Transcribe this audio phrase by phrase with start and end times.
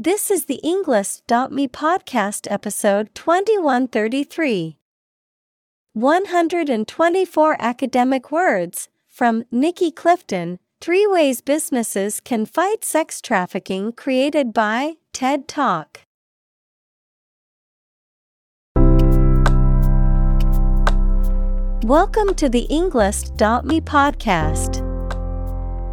[0.00, 4.76] This is the Englist.me podcast episode 2133.
[5.92, 14.98] 124 academic words from Nikki Clifton Three Ways Businesses Can Fight Sex Trafficking, created by
[15.12, 16.02] TED Talk.
[21.82, 24.87] Welcome to the Englist.me podcast.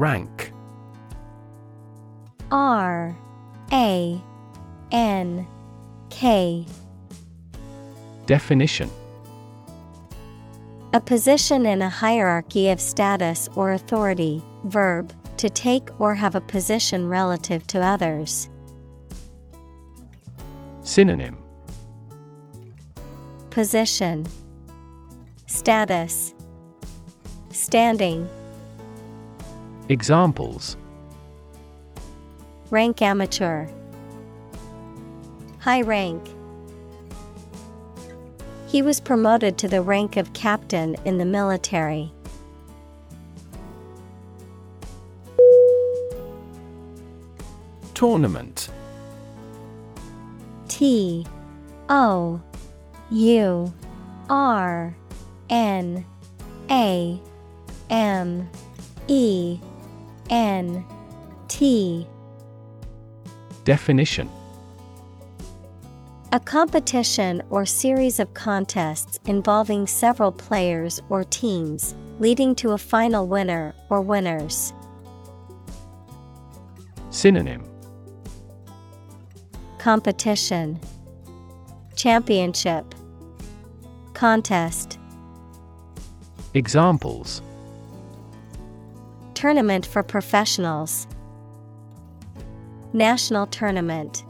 [0.00, 0.50] Rank.
[2.50, 3.14] R
[3.70, 4.18] A
[4.90, 5.46] N
[6.08, 6.64] K.
[8.24, 8.90] Definition.
[10.94, 16.40] A position in a hierarchy of status or authority, verb, to take or have a
[16.40, 18.48] position relative to others.
[20.80, 21.36] Synonym.
[23.50, 24.26] Position.
[25.46, 26.32] Status.
[27.50, 28.26] Standing
[29.90, 30.76] Examples.
[32.70, 33.66] Rank amateur.
[35.58, 36.22] High rank.
[38.68, 42.12] He was promoted to the rank of captain in the military.
[47.94, 48.70] Tournament.
[50.68, 51.26] T
[51.88, 52.40] O
[53.10, 53.74] U
[54.28, 54.94] R
[55.48, 56.04] N
[56.70, 57.20] A
[57.90, 58.48] M
[59.08, 59.58] E
[60.30, 60.84] N
[61.48, 62.06] T.
[63.64, 64.30] Definition.
[66.32, 73.26] A competition or series of contests involving several players or teams, leading to a final
[73.26, 74.72] winner or winners.
[77.10, 77.68] Synonym.
[79.78, 80.78] Competition.
[81.96, 82.94] Championship.
[84.14, 84.96] Contest.
[86.54, 87.42] Examples
[89.40, 91.06] Tournament for professionals.
[92.92, 94.22] National Tournament.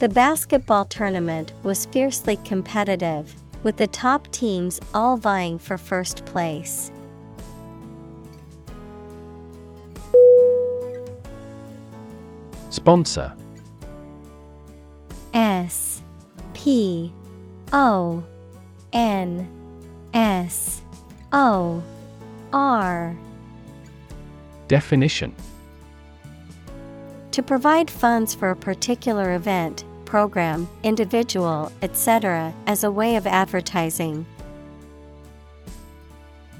[0.00, 6.90] The basketball tournament was fiercely competitive, with the top teams all vying for first place.
[12.70, 13.32] Sponsor.
[15.32, 16.02] S
[16.52, 17.12] P
[17.72, 18.24] O
[18.92, 19.48] N
[20.12, 20.82] S
[21.30, 21.80] O
[22.52, 23.16] R
[24.68, 25.34] Definition
[27.32, 34.26] To provide funds for a particular event, program, individual, etc., as a way of advertising.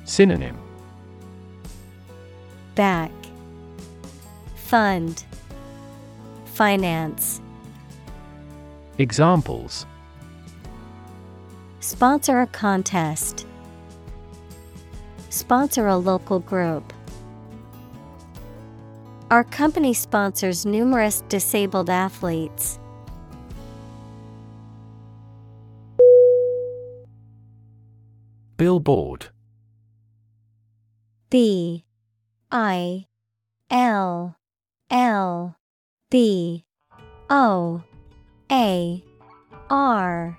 [0.05, 0.59] Synonym
[2.75, 3.11] Back
[4.57, 5.25] Fund
[6.47, 7.41] Finance
[8.99, 9.87] Examples
[11.81, 13.47] Sponsor a contest.
[15.43, 16.93] Sponsor a local group.
[19.29, 22.79] Our company sponsors numerous disabled athletes.
[28.57, 29.31] Billboard.
[31.29, 31.85] B.
[32.53, 33.07] I.
[33.69, 34.37] L.
[34.91, 35.57] L.
[36.09, 36.65] B
[37.29, 37.83] O.
[38.49, 39.05] A.
[39.69, 40.39] R.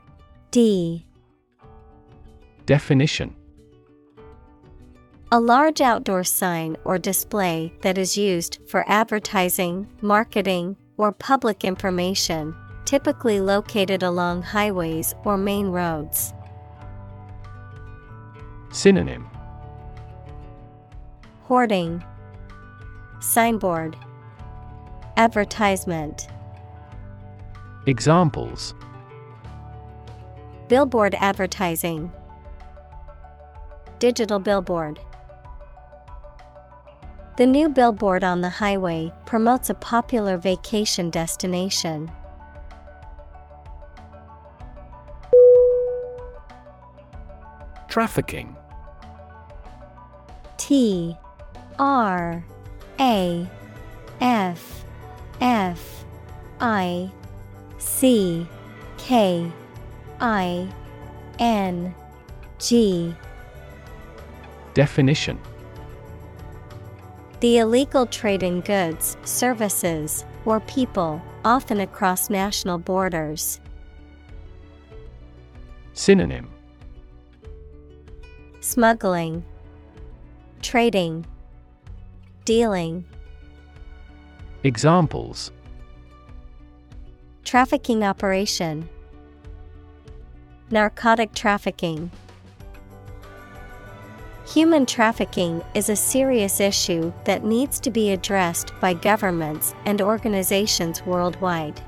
[0.51, 1.05] D.
[2.65, 3.35] Definition
[5.33, 12.55] A large outdoor sign or display that is used for advertising, marketing, or public information,
[12.85, 16.35] typically located along highways or main roads.
[18.71, 19.27] Synonym.
[21.45, 22.03] Hoarding,
[23.19, 23.97] Signboard,
[25.17, 26.27] Advertisement,
[27.87, 28.75] Examples.
[30.67, 32.11] Billboard advertising,
[33.97, 34.99] Digital billboard.
[37.35, 42.11] The new billboard on the highway promotes a popular vacation destination.
[47.89, 48.55] Trafficking.
[50.57, 51.17] T
[51.79, 52.45] R
[52.99, 53.47] A
[54.21, 54.85] F
[55.41, 56.05] F
[56.59, 57.11] I
[57.79, 58.47] C
[58.99, 59.51] K
[60.19, 60.71] I
[61.39, 61.95] N
[62.59, 63.15] G
[64.75, 65.39] Definition
[67.43, 73.59] The illegal trade in goods, services, or people, often across national borders.
[75.91, 76.49] Synonym
[78.61, 79.43] Smuggling,
[80.61, 81.25] Trading,
[82.45, 83.03] Dealing.
[84.63, 85.51] Examples
[87.43, 88.87] Trafficking operation,
[90.71, 92.09] Narcotic trafficking.
[94.45, 101.05] Human trafficking is a serious issue that needs to be addressed by governments and organizations
[101.05, 101.81] worldwide.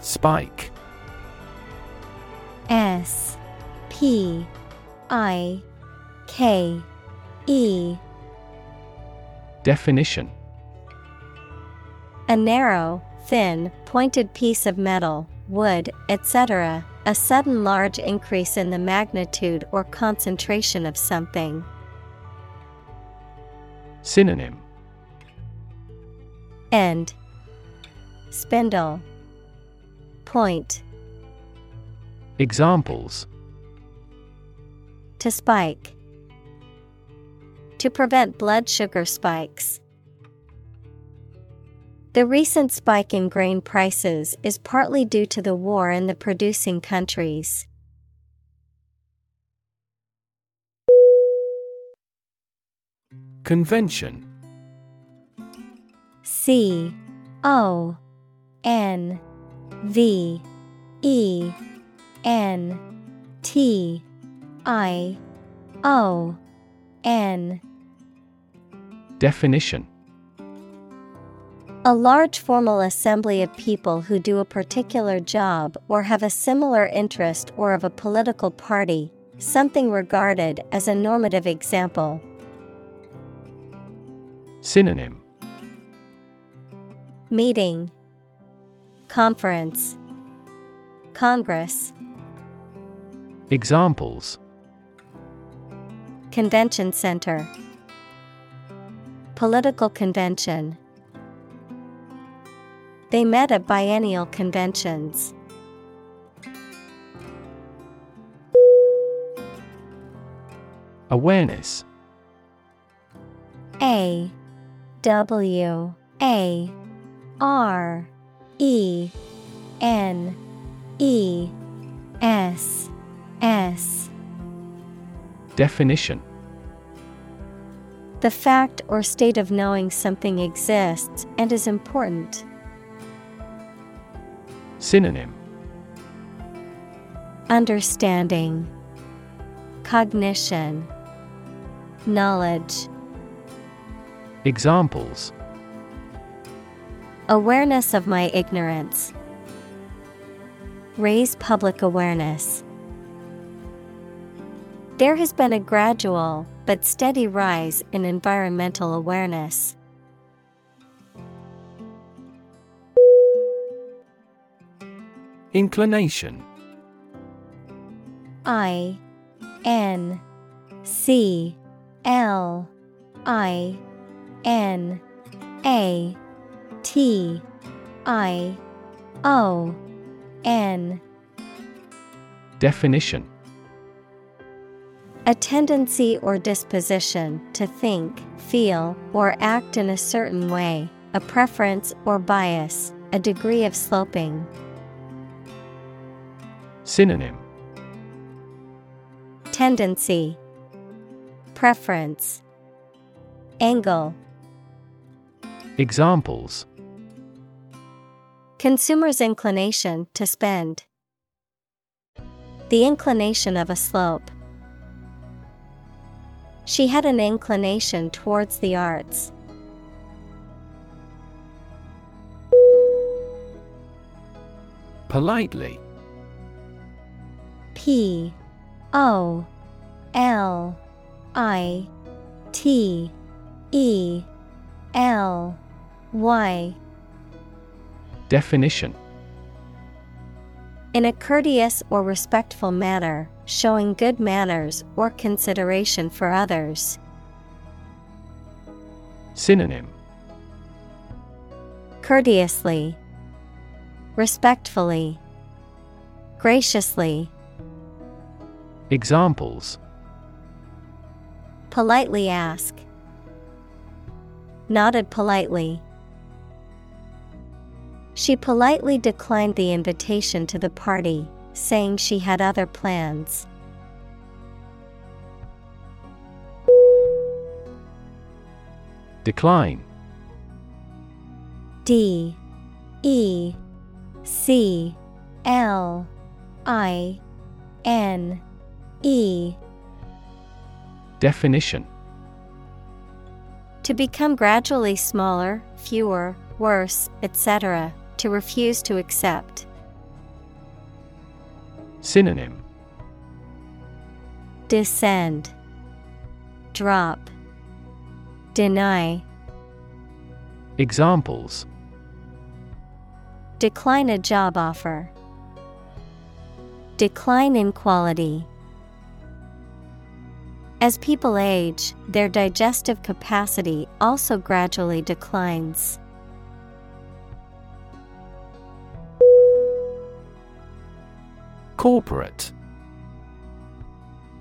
[0.00, 0.70] Spike.
[2.70, 3.36] S
[3.90, 4.46] P
[5.10, 5.60] I
[6.26, 6.82] K
[7.46, 7.96] E.
[9.62, 10.30] Definition.
[12.28, 18.78] A narrow, thin, pointed piece of metal, wood, etc., a sudden large increase in the
[18.78, 21.64] magnitude or concentration of something.
[24.02, 24.58] Synonym
[26.72, 27.12] End
[28.30, 29.00] Spindle
[30.24, 30.82] Point
[32.38, 33.26] Examples
[35.18, 35.92] To spike.
[37.78, 39.80] To prevent blood sugar spikes.
[42.12, 46.80] The recent spike in grain prices is partly due to the war in the producing
[46.80, 47.68] countries.
[53.44, 54.26] Convention.
[56.24, 56.92] C
[57.44, 57.96] O
[58.64, 59.20] N
[59.84, 60.42] V
[61.02, 61.52] E
[62.24, 62.78] N
[63.42, 64.02] T
[64.66, 65.16] I
[65.84, 66.36] O
[67.04, 67.60] N.
[69.18, 69.86] Definition
[71.86, 76.84] A large formal assembly of people who do a particular job or have a similar
[76.84, 82.20] interest or of a political party, something regarded as a normative example.
[84.60, 85.22] Synonym.
[87.30, 87.90] Meeting.
[89.08, 89.96] Conference.
[91.14, 91.94] Congress.
[93.48, 94.38] Examples.
[96.30, 97.48] Convention Center.
[99.34, 100.76] Political Convention
[103.10, 105.34] They met at biennial conventions.
[111.10, 111.84] Awareness
[113.82, 114.30] A
[115.02, 116.70] W A
[117.40, 118.08] R
[118.58, 119.10] E
[119.80, 120.36] N
[121.00, 121.48] E
[122.22, 122.88] S
[123.42, 124.08] S
[125.56, 126.22] Definition
[128.20, 132.44] The fact or state of knowing something exists and is important.
[134.80, 135.34] Synonym
[137.50, 138.66] Understanding,
[139.84, 140.88] Cognition,
[142.06, 142.88] Knowledge.
[144.46, 145.34] Examples
[147.28, 149.12] Awareness of my ignorance.
[150.96, 152.64] Raise public awareness.
[154.96, 159.76] There has been a gradual but steady rise in environmental awareness.
[165.52, 166.44] Inclination.
[168.46, 168.96] I
[169.64, 170.20] N
[170.84, 171.56] C
[172.04, 172.68] L
[173.26, 173.76] I
[174.44, 175.00] N
[175.66, 176.16] A
[176.82, 177.42] T
[178.06, 178.56] I
[179.24, 179.74] O
[180.44, 181.00] N.
[182.60, 183.28] Definition.
[185.26, 191.92] A tendency or disposition to think, feel, or act in a certain way, a preference
[192.04, 194.46] or bias, a degree of sloping.
[196.90, 197.38] Synonym
[199.52, 200.36] Tendency,
[201.54, 202.42] Preference,
[203.60, 204.12] Angle.
[205.78, 206.66] Examples
[208.58, 210.82] Consumer's inclination to spend.
[212.70, 214.28] The inclination of a slope.
[216.64, 219.30] She had an inclination towards the arts.
[225.08, 225.78] Politely
[227.84, 228.30] P
[228.92, 229.46] O
[230.12, 230.78] L
[231.34, 231.86] I
[232.52, 233.10] T
[233.72, 234.22] E
[234.92, 235.58] L
[236.12, 236.74] Y.
[238.28, 238.94] Definition
[240.92, 246.98] In a courteous or respectful manner, showing good manners or consideration for others.
[249.32, 249.88] Synonym
[252.02, 252.94] Courteously,
[254.16, 255.18] Respectfully,
[256.38, 257.30] Graciously.
[258.90, 259.78] Examples.
[261.70, 262.74] Politely ask.
[264.68, 265.80] Nodded politely.
[268.14, 273.46] She politely declined the invitation to the party, saying she had other plans.
[279.22, 279.84] Decline.
[281.84, 282.36] D.
[283.04, 283.54] E.
[284.24, 284.96] C.
[285.44, 286.08] L.
[286.66, 287.20] I.
[287.84, 288.42] N
[289.02, 289.54] E
[291.20, 291.86] Definition
[293.84, 299.66] To become gradually smaller, fewer, worse, etc., to refuse to accept.
[302.02, 302.62] Synonym
[304.68, 305.52] Descend,
[306.72, 307.30] Drop,
[308.54, 309.22] Deny.
[310.78, 311.66] Examples
[313.58, 315.10] Decline a job offer.
[316.96, 318.46] Decline in quality.
[320.82, 325.98] As people age, their digestive capacity also gradually declines.
[331.76, 332.50] Corporate.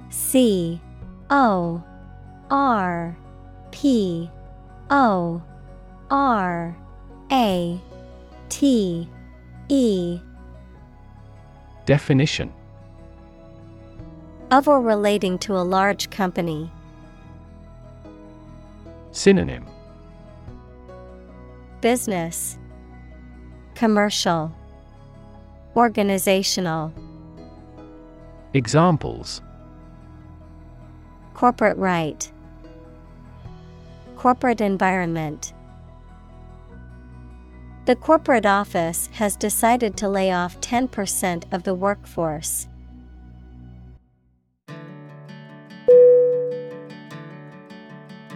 [0.10, 0.80] C
[1.30, 1.84] O
[2.50, 3.18] R
[3.72, 4.30] P
[4.90, 5.42] O
[6.10, 6.78] R
[7.32, 7.82] A
[8.48, 9.10] T
[9.68, 10.20] E.
[11.86, 12.54] Definition
[14.52, 16.72] of or relating to a large company.
[19.12, 19.66] Synonym.
[21.82, 22.58] Business.
[23.76, 24.54] Commercial.
[25.76, 26.94] Organizational.
[28.54, 29.42] Examples.
[31.34, 32.32] Corporate right.
[34.16, 35.54] Corporate environment.
[37.86, 42.69] The corporate office has decided to lay off 10% of the workforce.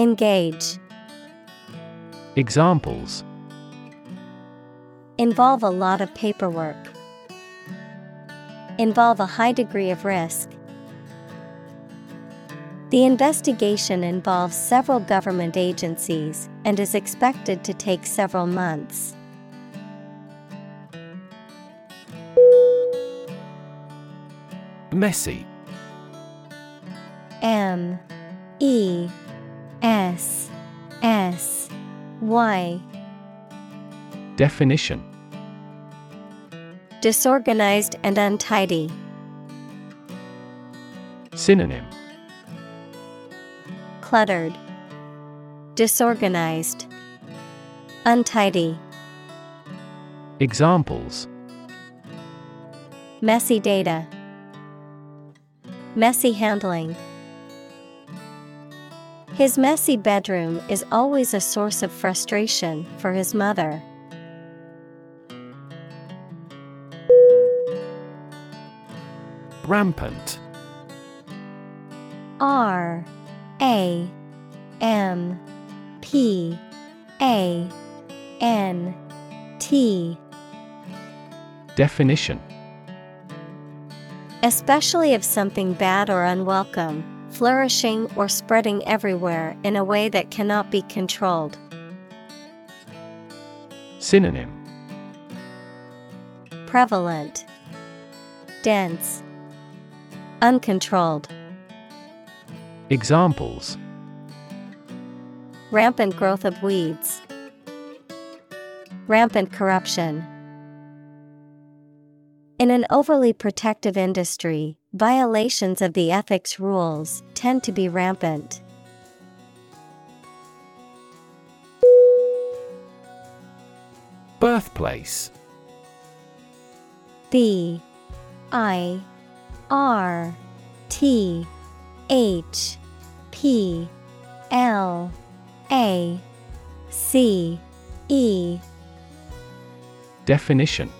[0.00, 0.78] Engage
[2.34, 3.22] Examples
[5.18, 6.90] Involve a lot of paperwork.
[8.78, 10.48] Involve a high degree of risk.
[12.88, 19.14] The investigation involves several government agencies and is expected to take several months.
[24.92, 25.46] Messy
[27.42, 27.98] M
[28.60, 29.10] E
[29.82, 30.50] S
[31.02, 31.68] S
[32.20, 32.80] Y
[34.36, 35.02] Definition
[37.00, 38.90] Disorganized and untidy.
[41.34, 41.86] Synonym
[44.02, 44.52] Cluttered.
[45.76, 46.86] Disorganized.
[48.04, 48.78] Untidy.
[50.40, 51.26] Examples
[53.22, 54.06] Messy data.
[55.94, 56.96] Messy handling.
[59.40, 63.82] His messy bedroom is always a source of frustration for his mother.
[69.66, 70.38] Rampant.
[72.38, 73.02] R
[73.62, 74.06] A
[74.82, 75.40] M
[76.02, 76.58] P
[77.22, 77.66] A
[78.42, 78.94] N
[79.58, 80.18] T.
[81.76, 82.38] Definition.
[84.42, 87.09] Especially of something bad or unwelcome,
[87.40, 91.56] flourishing or spreading everywhere in a way that cannot be controlled.
[93.98, 94.52] Synonym
[96.66, 97.46] Prevalent,
[98.62, 99.22] Dense,
[100.42, 101.28] Uncontrolled.
[102.90, 103.78] Examples
[105.70, 107.22] Rampant growth of weeds.
[109.06, 110.22] Rampant corruption.
[112.58, 118.60] In an overly protective industry, Violations of the ethics rules tend to be rampant.
[124.40, 125.30] Birthplace.
[127.30, 127.80] B
[128.50, 129.00] I
[129.70, 130.34] R
[130.88, 131.46] T
[132.08, 132.76] H
[133.30, 133.88] P
[134.50, 135.12] L
[135.70, 136.18] A
[136.90, 137.60] C
[138.08, 138.58] E.
[140.24, 140.90] Definition.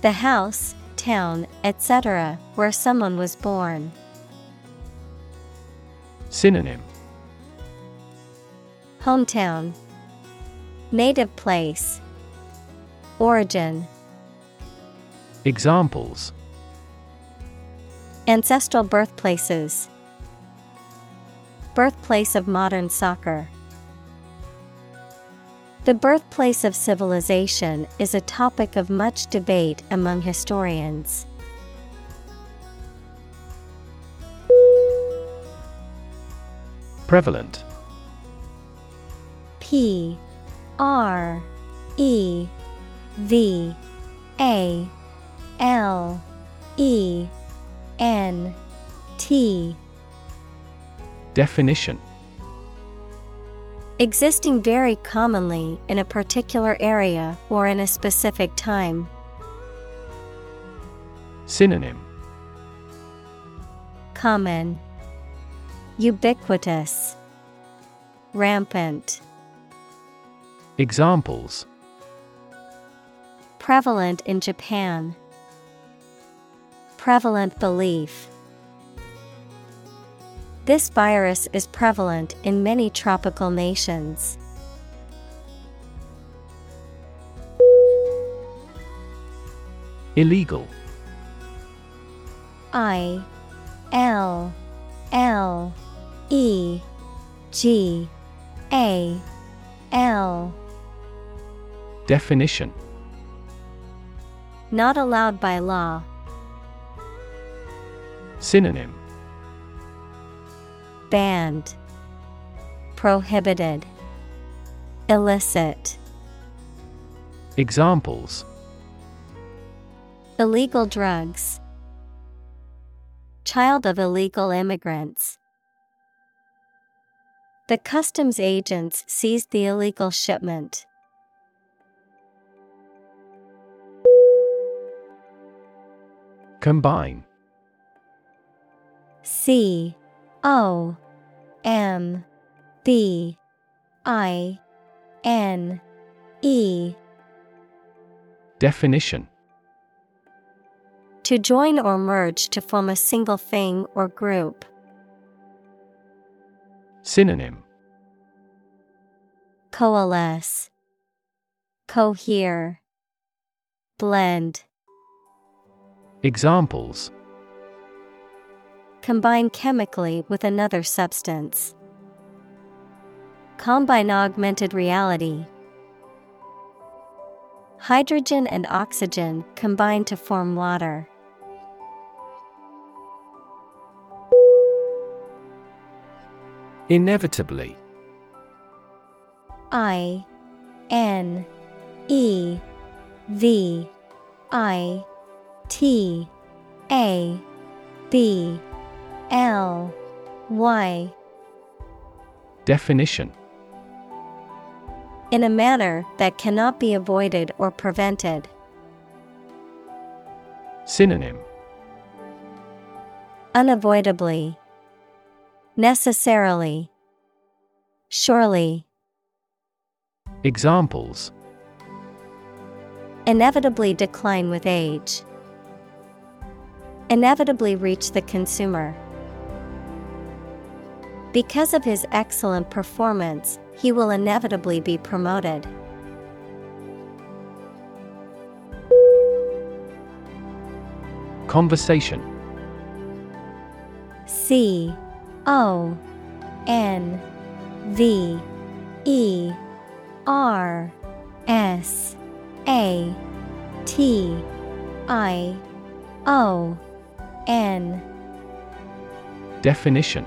[0.00, 3.90] The house, town, etc., where someone was born.
[6.30, 6.80] Synonym.
[9.00, 9.74] Hometown.
[10.92, 12.00] Native place.
[13.18, 13.84] Origin.
[15.44, 16.32] Examples.
[18.28, 19.88] Ancestral birthplaces.
[21.74, 23.48] Birthplace of modern soccer
[25.84, 31.26] The birthplace of civilization is a topic of much debate among historians.
[37.08, 37.64] Prevalent.
[39.58, 40.16] P
[40.78, 41.42] R
[41.96, 42.46] E
[43.16, 43.74] V
[44.38, 44.88] A
[45.58, 46.22] L
[46.76, 47.26] E
[47.98, 48.54] N
[49.18, 49.76] T.
[51.34, 51.98] Definition
[53.98, 59.06] Existing very commonly in a particular area or in a specific time.
[61.46, 62.00] Synonym
[64.14, 64.78] Common
[65.98, 67.16] Ubiquitous
[68.32, 69.20] Rampant
[70.78, 71.66] Examples
[73.58, 75.14] Prevalent in Japan.
[76.96, 78.26] Prevalent belief.
[80.64, 84.38] This virus is prevalent in many tropical nations.
[90.14, 90.68] Illegal
[92.72, 93.20] I
[93.92, 94.54] L
[95.10, 95.74] L
[96.30, 96.80] E
[97.50, 98.08] G
[98.72, 99.20] A
[99.90, 100.54] L
[102.06, 102.72] Definition
[104.70, 106.04] Not allowed by law.
[108.38, 109.01] Synonym
[111.12, 111.74] Banned.
[112.96, 113.84] Prohibited.
[115.10, 115.98] Illicit.
[117.58, 118.46] Examples
[120.38, 121.60] Illegal drugs.
[123.44, 125.36] Child of illegal immigrants.
[127.68, 130.86] The customs agents seized the illegal shipment.
[136.60, 137.22] Combine
[139.22, 139.94] C
[140.42, 140.96] O
[141.64, 142.24] M
[142.84, 143.38] B
[144.04, 144.58] I
[145.24, 145.80] N
[146.42, 146.94] E.
[148.58, 149.28] Definition.
[151.24, 154.64] To join or merge to form a single thing or group.
[157.02, 157.62] Synonym.
[159.70, 160.70] Coalesce,
[161.88, 162.80] Cohere,
[163.98, 164.64] Blend.
[166.22, 167.10] Examples
[169.02, 171.74] Combine chemically with another substance.
[173.56, 175.44] Combine augmented reality.
[177.78, 181.08] Hydrogen and oxygen combine to form water.
[186.88, 187.76] Inevitably
[189.72, 190.24] I
[190.90, 191.44] N
[192.06, 192.58] E
[193.30, 193.88] V
[194.52, 195.04] I
[195.68, 196.28] T
[196.92, 197.40] A
[198.08, 198.60] B
[199.32, 199.90] L
[200.50, 201.10] Y
[202.66, 203.32] Definition
[205.30, 208.46] In a manner that cannot be avoided or prevented.
[210.84, 211.38] Synonym
[213.54, 214.58] Unavoidably.
[215.78, 216.90] Necessarily.
[218.10, 218.86] Surely.
[220.44, 221.32] Examples
[223.26, 225.22] Inevitably decline with age.
[227.08, 228.94] Inevitably reach the consumer.
[231.32, 235.66] Because of his excellent performance, he will inevitably be promoted.
[241.46, 242.20] Conversation.
[244.26, 244.94] C
[245.46, 245.96] O
[246.66, 247.20] N
[247.88, 248.38] V
[249.06, 249.52] E
[250.26, 250.92] R
[251.48, 252.14] S
[252.68, 253.14] A
[253.86, 254.36] T
[255.08, 255.56] I
[256.26, 256.76] O
[257.46, 258.02] N.
[259.62, 260.26] Definition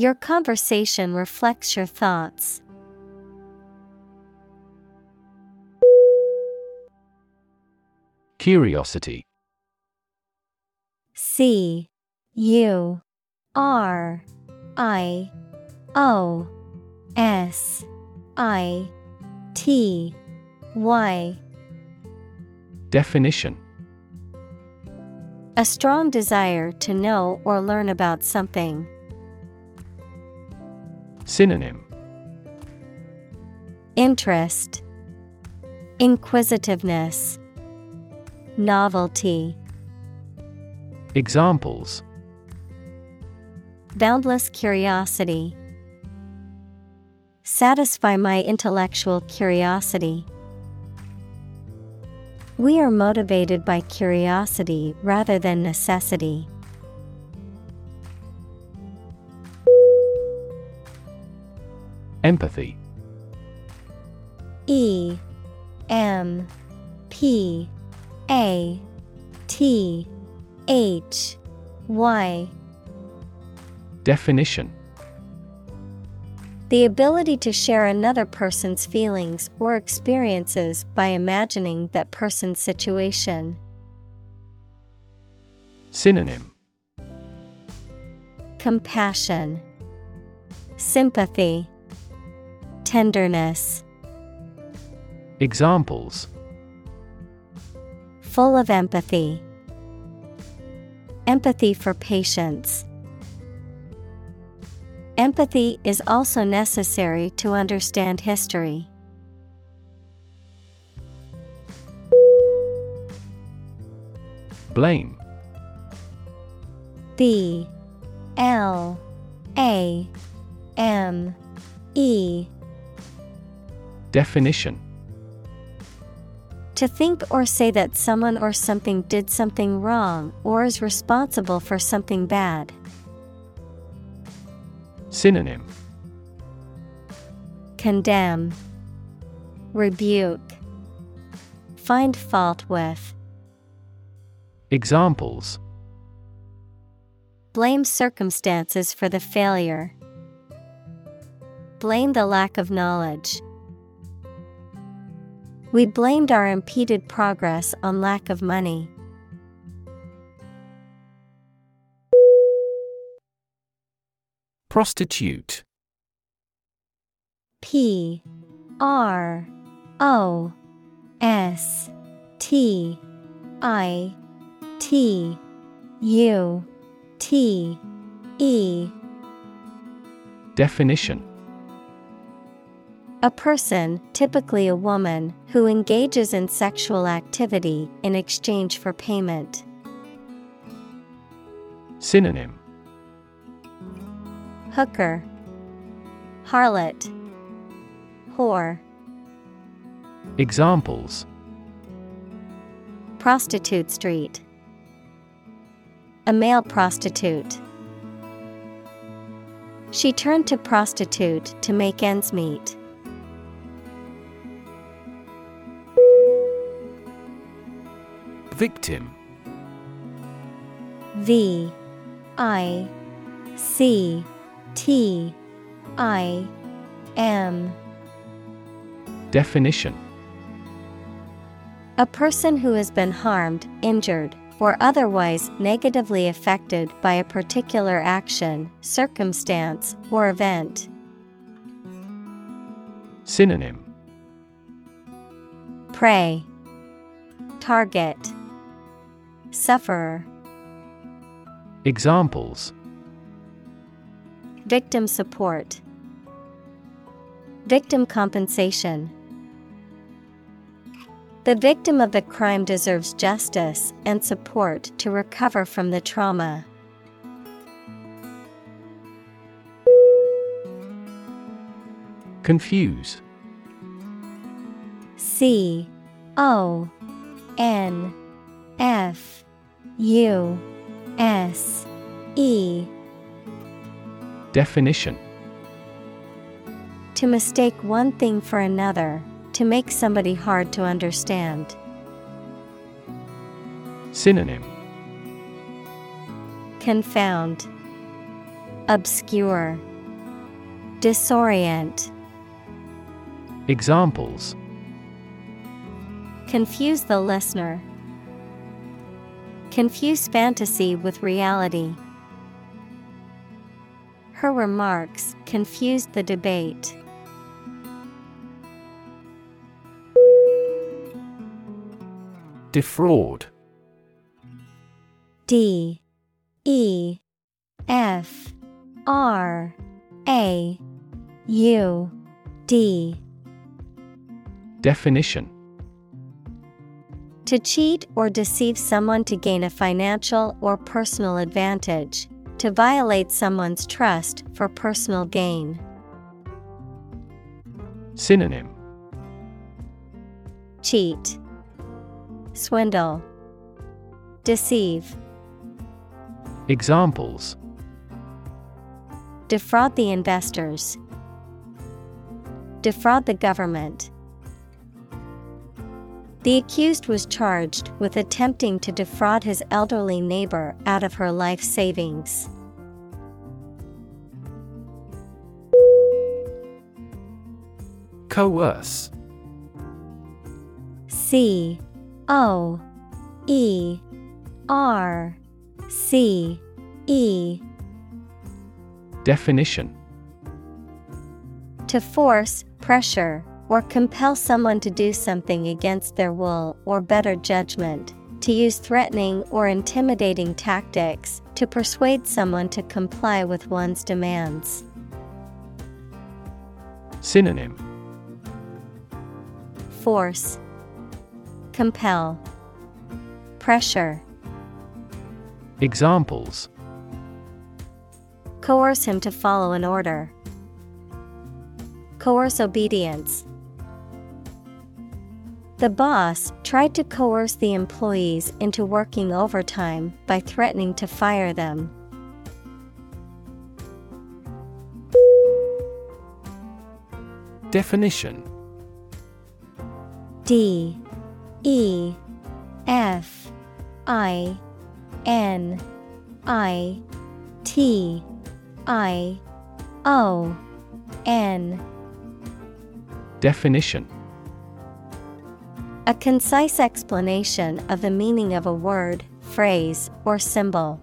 [0.00, 2.62] Your conversation reflects your thoughts.
[8.38, 9.26] Curiosity
[11.12, 11.90] C
[12.32, 13.02] U
[13.54, 14.24] R
[14.78, 15.30] I
[15.94, 16.48] O
[17.14, 17.84] S
[18.38, 18.88] I
[19.52, 20.14] T
[20.76, 21.38] Y
[22.88, 23.54] Definition
[25.58, 28.86] A strong desire to know or learn about something.
[31.30, 31.84] Synonym
[33.94, 34.82] Interest,
[36.00, 37.38] Inquisitiveness,
[38.56, 39.56] Novelty.
[41.14, 42.02] Examples
[43.94, 45.56] Boundless curiosity.
[47.44, 50.26] Satisfy my intellectual curiosity.
[52.58, 56.48] We are motivated by curiosity rather than necessity.
[62.30, 62.76] Empathy.
[64.68, 65.16] E
[65.88, 66.46] M
[67.08, 67.68] P
[68.30, 68.80] A
[69.48, 70.06] T
[70.68, 71.36] H
[71.88, 72.48] Y.
[74.04, 74.72] Definition.
[76.68, 83.58] The ability to share another person's feelings or experiences by imagining that person's situation.
[85.90, 86.52] Synonym.
[88.60, 89.60] Compassion,
[90.80, 91.68] Sympathy,
[92.90, 93.84] Tenderness.
[95.38, 96.26] Examples
[98.22, 99.40] Full of empathy.
[101.28, 102.84] Empathy for patients.
[105.16, 108.88] Empathy is also necessary to understand history.
[114.74, 115.16] Blame
[117.16, 117.68] B
[118.36, 118.98] L
[119.56, 120.08] A
[120.76, 121.36] M
[121.94, 122.48] E
[124.12, 124.78] Definition
[126.74, 131.78] To think or say that someone or something did something wrong or is responsible for
[131.78, 132.72] something bad.
[135.10, 135.64] Synonym
[137.78, 138.52] Condemn,
[139.72, 140.40] Rebuke,
[141.76, 143.14] Find fault with.
[144.70, 145.58] Examples
[147.52, 149.92] Blame circumstances for the failure.
[151.80, 153.40] Blame the lack of knowledge.
[155.72, 158.88] We blamed our impeded progress on lack of money.
[164.68, 165.62] Prostitute.
[167.62, 168.22] P
[168.80, 169.46] R
[170.00, 170.52] O
[171.20, 171.90] S
[172.38, 172.98] T
[173.62, 174.14] I
[174.78, 175.38] T
[176.00, 176.64] U
[177.18, 177.78] T
[178.38, 178.90] E.
[180.54, 181.29] Definition
[183.22, 189.62] A person, typically a woman, who engages in sexual activity in exchange for payment.
[191.98, 192.58] Synonym
[194.72, 195.22] Hooker,
[196.46, 197.12] Harlot,
[198.36, 198.78] Whore,
[200.38, 201.26] Examples
[203.18, 204.40] Prostitute Street.
[206.26, 207.60] A male prostitute.
[209.90, 212.78] She turned to prostitute to make ends meet.
[218.60, 219.10] Victim.
[221.16, 221.72] V
[222.36, 222.86] I
[223.56, 224.22] C
[224.74, 225.34] T
[225.96, 226.46] I
[227.16, 227.72] M.
[229.30, 229.94] Definition.
[231.96, 238.70] A person who has been harmed, injured, or otherwise negatively affected by a particular action,
[238.82, 240.90] circumstance, or event.
[243.24, 243.82] Synonym.
[245.94, 246.44] Prey,
[247.60, 248.18] Target,
[249.50, 250.24] Sufferer.
[251.84, 252.72] Examples
[254.66, 255.80] Victim support,
[257.66, 259.10] Victim compensation.
[261.44, 266.66] The victim of the crime deserves justice and support to recover from the trauma.
[272.42, 273.22] Confuse
[275.16, 275.88] C
[276.36, 276.90] O
[277.58, 278.14] N
[278.78, 279.39] F
[280.00, 280.58] U
[281.18, 281.84] S
[282.34, 282.86] E
[284.52, 285.18] Definition
[287.16, 291.76] To mistake one thing for another, to make somebody hard to understand.
[294.12, 294.64] Synonym
[296.80, 297.68] Confound,
[298.88, 299.78] Obscure,
[301.00, 302.10] Disorient.
[303.68, 304.56] Examples
[306.48, 307.82] Confuse the listener.
[309.70, 311.94] Confuse fantasy with reality.
[314.32, 316.96] Her remarks confused the debate.
[322.72, 323.46] Defraud.
[325.46, 326.00] D.
[326.64, 327.18] E.
[327.88, 328.54] F.
[329.06, 329.74] R.
[330.28, 330.78] A.
[331.46, 332.10] U.
[332.66, 333.20] D.
[334.80, 335.59] Definition
[337.50, 343.88] To cheat or deceive someone to gain a financial or personal advantage, to violate someone's
[343.88, 345.80] trust for personal gain.
[348.14, 348.72] Synonym
[350.82, 351.40] Cheat,
[352.52, 353.20] Swindle,
[354.44, 355.16] Deceive.
[356.68, 357.56] Examples
[359.48, 360.96] Defraud the investors.
[362.82, 364.12] Defraud the government.
[366.42, 371.62] The accused was charged with attempting to defraud his elderly neighbor out of her life
[371.62, 372.48] savings.
[378.30, 379.10] Coerce.
[381.08, 381.78] C
[382.28, 382.80] O
[383.46, 384.00] E
[384.68, 385.36] R
[385.88, 386.58] C
[387.06, 387.60] E.
[389.24, 389.94] Definition.
[391.88, 398.14] To force, pressure, or compel someone to do something against their will or better judgment,
[398.40, 404.82] to use threatening or intimidating tactics to persuade someone to comply with one's demands.
[407.20, 407.76] Synonym
[410.00, 410.58] Force,
[411.72, 412.42] Compel,
[413.60, 414.20] Pressure.
[415.80, 416.70] Examples
[418.62, 420.32] Coerce him to follow an order.
[422.18, 423.44] Coerce obedience.
[425.80, 431.90] The boss tried to coerce the employees into working overtime by threatening to fire them.
[437.70, 438.44] Definition.
[440.44, 440.98] D.
[441.62, 442.14] E.
[442.86, 443.50] F.
[444.06, 444.58] I.
[445.24, 445.80] N.
[446.46, 447.00] I.
[447.64, 448.22] T.
[448.86, 449.40] I.
[450.04, 450.54] O.
[451.24, 451.82] N.
[453.40, 454.19] Definition
[456.06, 460.98] A concise explanation of the meaning of a word, phrase, or symbol.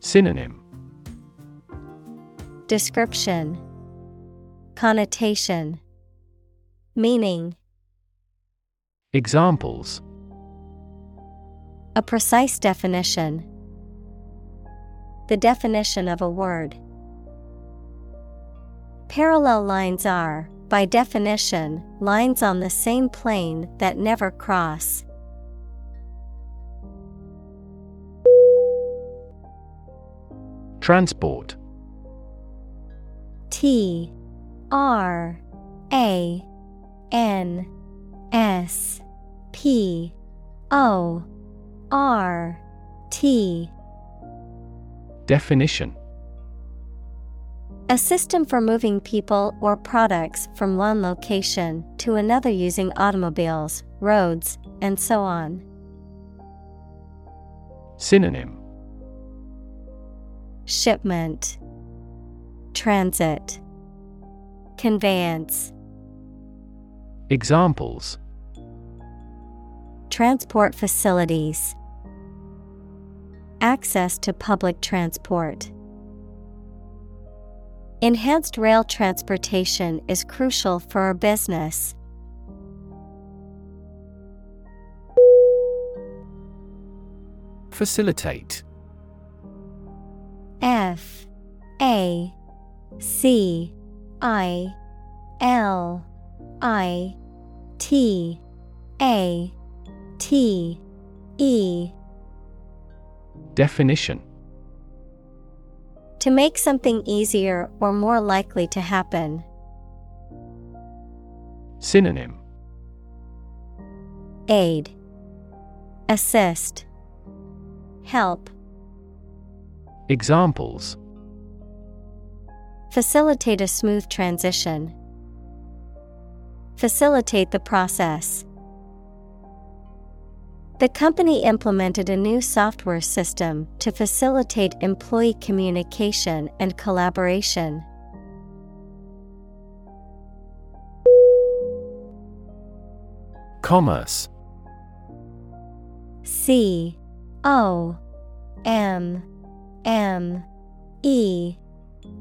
[0.00, 0.62] Synonym
[2.66, 3.58] Description
[4.74, 5.80] Connotation
[6.94, 7.56] Meaning
[9.14, 10.02] Examples
[11.96, 13.46] A precise definition.
[15.28, 16.76] The definition of a word.
[19.08, 25.04] Parallel lines are, by definition, lines on the same plane that never cross.
[30.80, 31.56] Transport.
[33.50, 34.12] T
[34.70, 35.38] R
[35.92, 36.44] A
[37.10, 37.66] N
[38.32, 39.00] S
[39.52, 40.14] P
[40.70, 41.24] O
[41.90, 42.60] R
[43.10, 43.68] T.
[45.26, 45.96] Definition
[47.90, 54.58] A system for moving people or products from one location to another using automobiles, roads,
[54.80, 55.60] and so on.
[57.96, 58.56] Synonym.
[60.66, 61.58] Shipment.
[62.74, 63.58] Transit.
[64.78, 65.72] Conveyance.
[67.28, 68.18] Examples.
[70.10, 71.74] Transport facilities.
[73.60, 75.72] Access to public transport.
[78.02, 81.94] Enhanced rail transportation is crucial for our business.
[87.70, 88.62] Facilitate.
[90.62, 91.26] F
[91.82, 92.32] A
[92.98, 93.74] C
[94.22, 94.72] I
[95.42, 96.02] L
[96.62, 97.14] I
[97.78, 98.40] T
[99.02, 99.52] A
[100.18, 100.80] T
[101.36, 101.90] E.
[103.54, 104.22] Definition
[106.20, 109.42] To make something easier or more likely to happen.
[111.78, 112.38] Synonym
[114.48, 114.90] Aid
[116.08, 116.84] Assist,
[118.04, 118.50] Help,
[120.08, 120.98] Examples
[122.90, 124.92] Facilitate a smooth transition.
[126.76, 128.44] Facilitate the process.
[130.80, 137.84] The company implemented a new software system to facilitate employee communication and collaboration.
[143.60, 144.30] Commerce.
[146.22, 146.98] C
[147.44, 147.98] O
[148.64, 149.22] M
[149.84, 150.42] M
[151.02, 151.56] E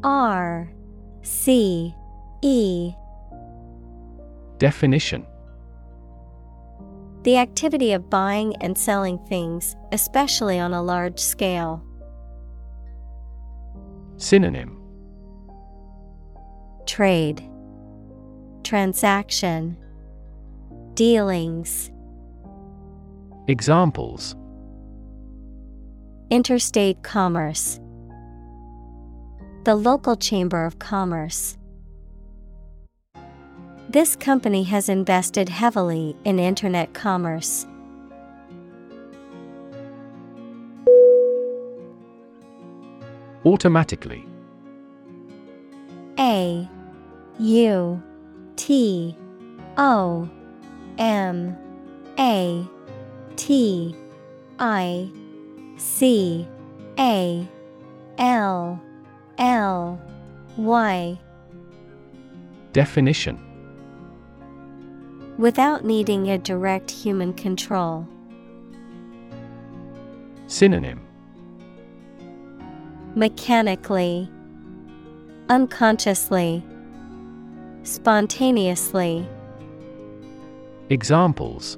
[0.04, 0.70] R
[1.22, 1.96] C
[2.42, 2.92] E.
[4.58, 5.26] Definition
[7.24, 11.84] The activity of buying and selling things, especially on a large scale.
[14.18, 14.82] Synonym.
[16.86, 17.44] Trade,
[18.64, 19.78] Transaction,
[20.96, 21.92] Dealings,
[23.48, 24.36] Examples.
[26.30, 27.80] Interstate commerce,
[29.66, 31.59] The local chamber of commerce.
[33.92, 37.66] This company has invested heavily in Internet commerce.
[43.44, 44.28] Automatically.
[46.20, 46.70] A
[47.40, 48.04] U
[48.58, 49.18] T
[49.76, 50.30] O
[51.00, 51.58] M
[52.20, 52.68] A
[53.38, 53.96] T
[54.60, 55.10] I
[55.78, 56.48] C
[57.00, 57.50] A
[58.20, 58.80] L
[59.40, 60.02] L
[60.58, 61.20] Y.
[62.72, 63.49] Definition
[65.40, 68.06] Without needing a direct human control.
[70.48, 71.00] Synonym
[73.16, 74.30] Mechanically,
[75.48, 76.62] Unconsciously,
[77.84, 79.26] Spontaneously.
[80.90, 81.78] Examples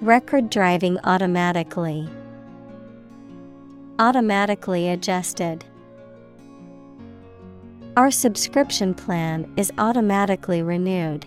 [0.00, 2.08] Record driving automatically.
[4.00, 5.64] Automatically adjusted.
[7.96, 11.26] Our subscription plan is automatically renewed.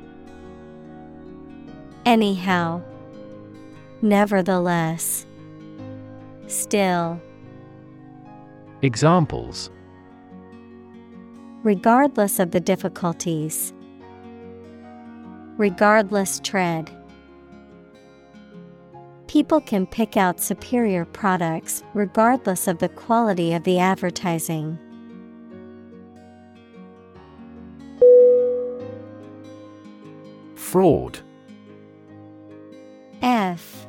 [2.05, 2.81] Anyhow.
[4.01, 5.25] Nevertheless.
[6.47, 7.21] Still.
[8.81, 9.69] Examples
[11.63, 13.71] Regardless of the difficulties.
[15.57, 16.89] Regardless tread.
[19.27, 24.79] People can pick out superior products regardless of the quality of the advertising.
[30.55, 31.19] Fraud
[33.21, 33.85] F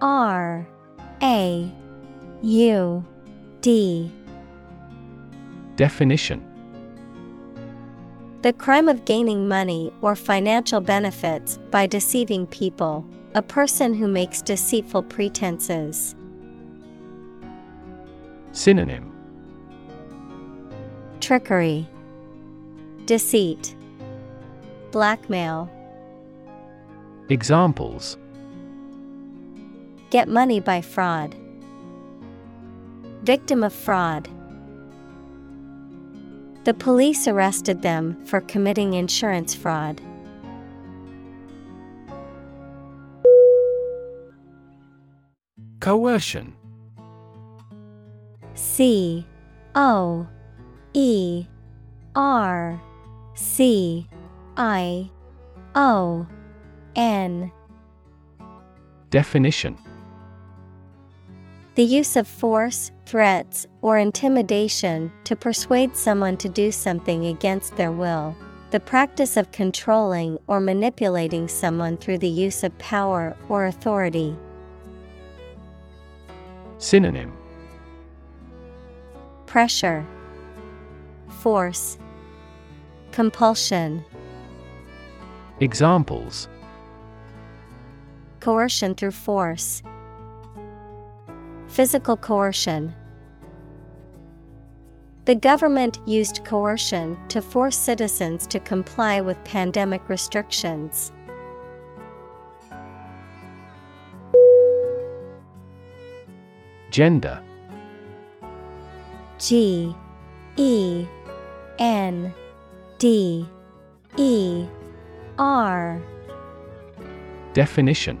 [0.00, 0.66] R
[1.22, 1.72] A
[2.42, 3.04] U
[3.60, 4.10] D.
[5.76, 6.48] Definition.
[8.42, 14.42] The crime of gaining money or financial benefits by deceiving people, a person who makes
[14.42, 16.16] deceitful pretenses.
[18.50, 19.12] Synonym.
[21.20, 21.86] Trickery,
[23.06, 23.76] Deceit,
[24.90, 25.70] Blackmail.
[27.28, 28.18] Examples
[30.12, 31.34] Get money by fraud.
[33.22, 34.28] Victim of fraud.
[36.64, 40.02] The police arrested them for committing insurance fraud.
[45.80, 46.54] Coercion
[48.52, 49.26] C
[49.74, 50.28] O
[50.92, 51.46] E
[52.14, 52.78] R
[53.32, 54.06] C
[54.58, 55.10] I
[55.74, 56.26] O
[56.96, 57.50] N
[59.08, 59.78] Definition
[61.74, 67.90] The use of force, threats, or intimidation to persuade someone to do something against their
[67.90, 68.36] will.
[68.72, 74.36] The practice of controlling or manipulating someone through the use of power or authority.
[76.76, 77.32] Synonym
[79.46, 80.06] Pressure,
[81.40, 81.96] Force,
[83.12, 84.04] Compulsion.
[85.60, 86.48] Examples
[88.40, 89.82] Coercion through force.
[91.72, 92.94] Physical coercion.
[95.24, 101.12] The government used coercion to force citizens to comply with pandemic restrictions.
[106.90, 107.42] Gender
[109.38, 109.96] G
[110.56, 111.06] E
[111.78, 112.34] N
[112.98, 113.46] D
[114.18, 114.66] E
[115.38, 116.02] R
[117.54, 118.20] Definition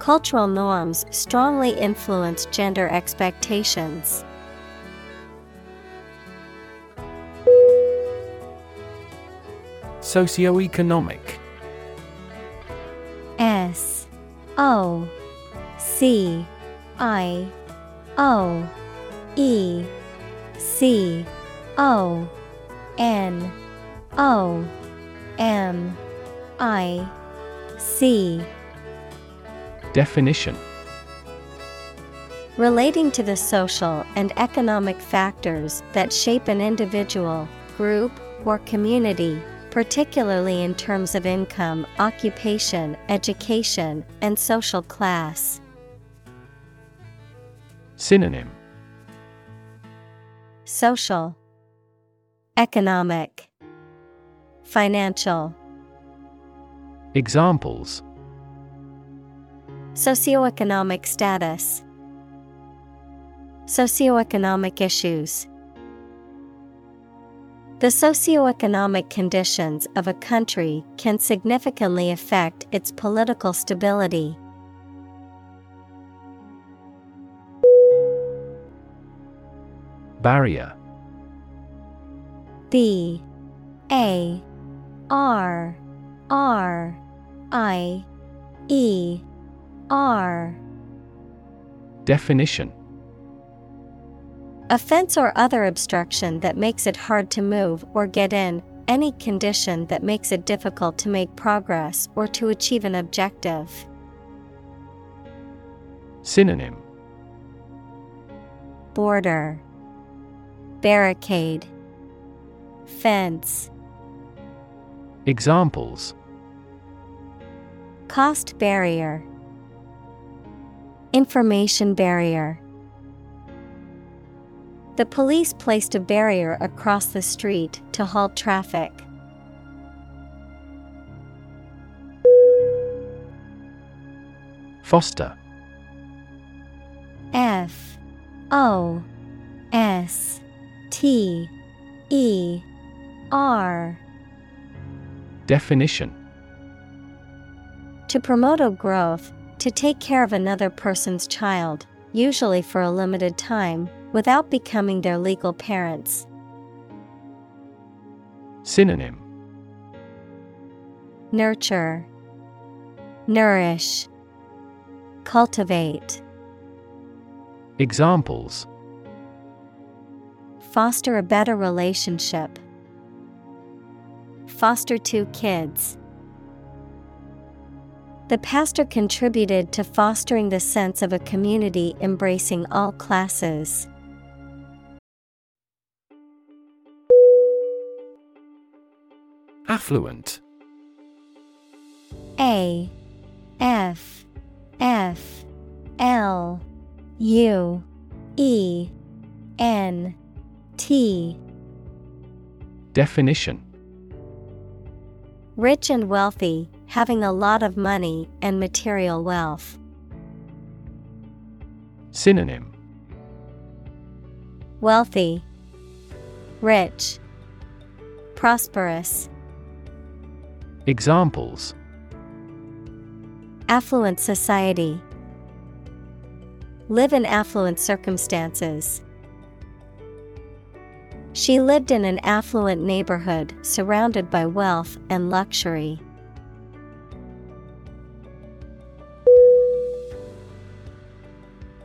[0.00, 4.24] Cultural norms strongly influence gender expectations.
[10.00, 11.20] Socioeconomic
[13.38, 14.06] S
[14.56, 15.06] O
[15.78, 16.46] C
[16.98, 17.46] I
[18.16, 18.66] O
[19.36, 19.84] E
[20.56, 21.26] C
[21.76, 22.26] O
[22.96, 23.52] N
[24.16, 24.66] O
[25.38, 25.94] M
[26.58, 27.06] I
[27.76, 28.42] C
[29.92, 30.56] Definition.
[32.56, 38.12] Relating to the social and economic factors that shape an individual, group,
[38.44, 45.60] or community, particularly in terms of income, occupation, education, and social class.
[47.96, 48.50] Synonym.
[50.64, 51.36] Social,
[52.56, 53.48] Economic,
[54.62, 55.54] Financial.
[57.14, 58.02] Examples
[59.94, 61.82] Socioeconomic status,
[63.66, 65.48] Socioeconomic issues.
[67.80, 74.36] The socioeconomic conditions of a country can significantly affect its political stability.
[80.20, 80.72] Barrier.
[82.70, 83.22] B.
[83.90, 84.42] A.
[85.10, 85.76] R.
[86.28, 86.98] R.
[87.50, 88.04] I.
[88.68, 89.20] E
[89.90, 90.54] R
[92.04, 92.72] Definition.
[94.70, 99.12] A fence or other obstruction that makes it hard to move or get in, any
[99.12, 103.86] condition that makes it difficult to make progress or to achieve an objective.
[106.22, 106.76] Synonym.
[108.94, 109.60] Border.
[110.80, 111.66] Barricade.
[112.86, 113.70] Fence.
[115.26, 116.14] Examples.
[118.08, 119.24] Cost barrier
[121.12, 122.60] Information barrier.
[124.96, 128.92] The police placed a barrier across the street to halt traffic.
[134.84, 135.36] Foster.
[137.32, 137.98] F.
[138.52, 139.02] O.
[139.72, 140.40] S.
[140.90, 141.48] T.
[142.10, 142.62] E.
[143.32, 143.98] R.
[145.46, 146.14] Definition.
[148.06, 153.36] To promote a growth, to take care of another person's child, usually for a limited
[153.36, 156.26] time, without becoming their legal parents.
[158.62, 159.20] Synonym
[161.32, 162.06] Nurture,
[163.26, 164.08] Nourish,
[165.24, 166.22] Cultivate.
[167.78, 168.66] Examples
[170.72, 172.58] Foster a better relationship.
[174.46, 175.98] Foster two kids.
[178.30, 183.88] The pastor contributed to fostering the sense of a community embracing all classes.
[189.66, 190.40] Affluent.
[192.38, 192.88] A
[193.58, 194.24] F
[194.78, 195.44] F
[195.98, 196.60] L
[197.18, 197.82] U
[198.36, 198.88] E
[199.58, 200.14] N
[200.76, 201.36] T.
[202.92, 203.60] Definition.
[205.56, 209.78] Rich and wealthy, having a lot of money and material wealth.
[212.10, 212.72] Synonym
[214.80, 215.44] Wealthy,
[216.60, 217.20] Rich,
[218.34, 219.28] Prosperous.
[220.88, 221.74] Examples
[223.68, 225.00] Affluent society.
[226.88, 229.00] Live in affluent circumstances.
[231.34, 236.00] She lived in an affluent neighborhood surrounded by wealth and luxury.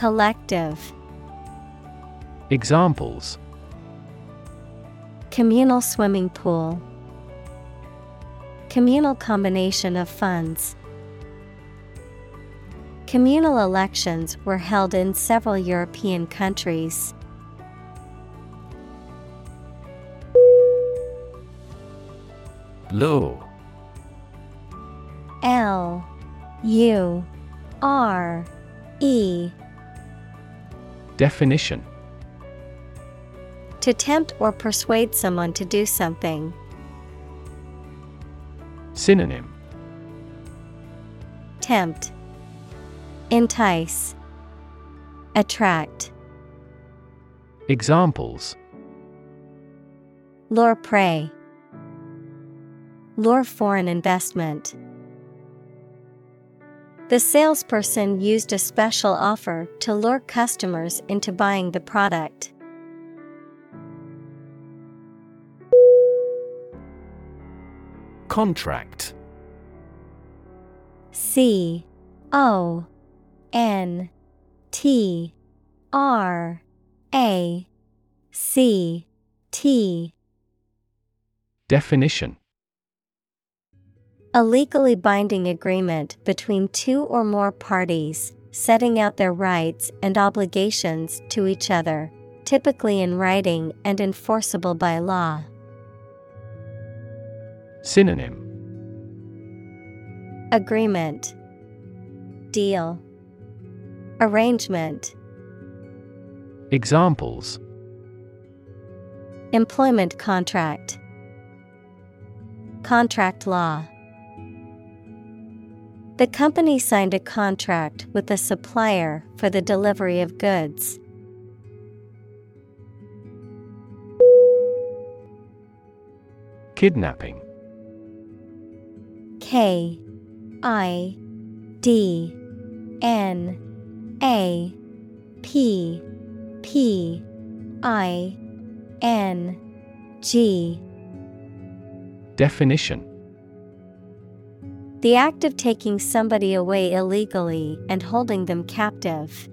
[0.00, 0.94] Collective.
[2.48, 3.36] Examples
[5.30, 6.80] Communal swimming pool,
[8.70, 10.74] Communal combination of funds.
[13.06, 17.12] Communal elections were held in several European countries.
[25.42, 26.08] L
[26.64, 27.22] U
[27.82, 28.46] R
[29.00, 29.52] E
[31.20, 31.84] Definition.
[33.82, 36.50] To tempt or persuade someone to do something.
[38.94, 39.52] Synonym.
[41.60, 42.10] Tempt,
[43.28, 44.14] Entice,
[45.34, 46.10] Attract,
[47.68, 48.56] Examples.
[50.48, 51.30] Lure prey,
[53.18, 54.74] Lure foreign investment.
[57.10, 62.52] The salesperson used a special offer to lure customers into buying the product.
[68.28, 69.14] Contract.
[71.10, 71.84] C
[72.32, 72.86] O
[73.52, 74.08] N
[74.70, 75.34] T
[75.92, 76.62] R
[77.12, 77.66] A
[78.30, 79.06] C
[79.50, 80.14] T.
[81.66, 82.36] Definition
[84.32, 91.20] A legally binding agreement between two or more parties, setting out their rights and obligations
[91.30, 92.12] to each other,
[92.44, 95.42] typically in writing and enforceable by law.
[97.82, 98.36] Synonym.
[100.52, 101.34] Agreement.
[102.52, 103.02] Deal.
[104.20, 105.16] Arrangement.
[106.70, 107.58] Examples.
[109.50, 111.00] Employment contract.
[112.84, 113.84] Contract law
[116.20, 120.98] The company signed a contract with a supplier for the delivery of goods.
[126.74, 127.40] Kidnapping.
[129.40, 129.98] K
[130.62, 131.16] I
[131.80, 132.36] D
[133.00, 134.74] N A
[135.40, 136.02] P
[136.60, 137.24] P
[137.82, 138.36] I
[139.00, 139.58] N
[140.20, 140.78] G.
[142.36, 143.09] Definition
[145.00, 149.48] The act of taking somebody away illegally and holding them captive.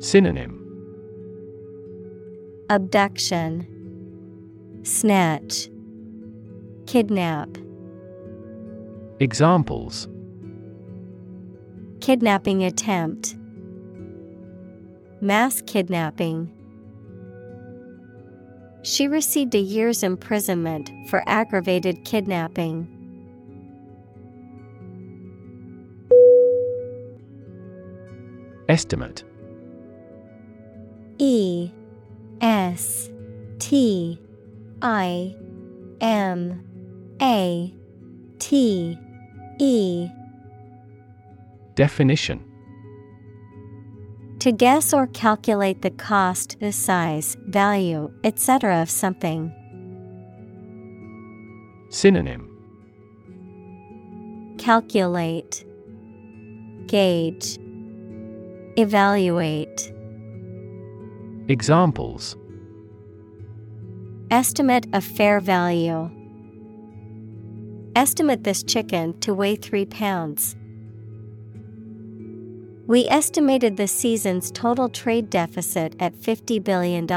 [0.00, 0.62] Synonym.
[2.68, 3.66] Abduction.
[4.82, 5.70] Snatch.
[6.86, 7.48] Kidnap.
[9.18, 10.08] Examples.
[12.00, 13.34] Kidnapping attempt.
[15.22, 16.52] Mass kidnapping.
[18.82, 22.95] She received a year's imprisonment for aggravated kidnapping.
[28.68, 29.22] Estimate.
[31.18, 31.70] E
[32.40, 33.10] S
[33.58, 34.20] T
[34.82, 35.34] I
[36.00, 36.64] M
[37.22, 37.74] A
[38.38, 38.98] T
[39.58, 40.08] E.
[41.74, 42.42] Definition.
[44.40, 48.82] To guess or calculate the cost, the size, value, etc.
[48.82, 49.52] of something.
[51.90, 52.52] Synonym.
[54.58, 55.64] Calculate,
[56.86, 57.58] Gauge,
[58.78, 59.90] Evaluate.
[61.48, 62.36] Examples
[64.30, 66.10] Estimate of fair value.
[67.94, 70.56] Estimate this chicken to weigh 3 pounds.
[72.86, 77.10] We estimated the season's total trade deficit at $50 billion.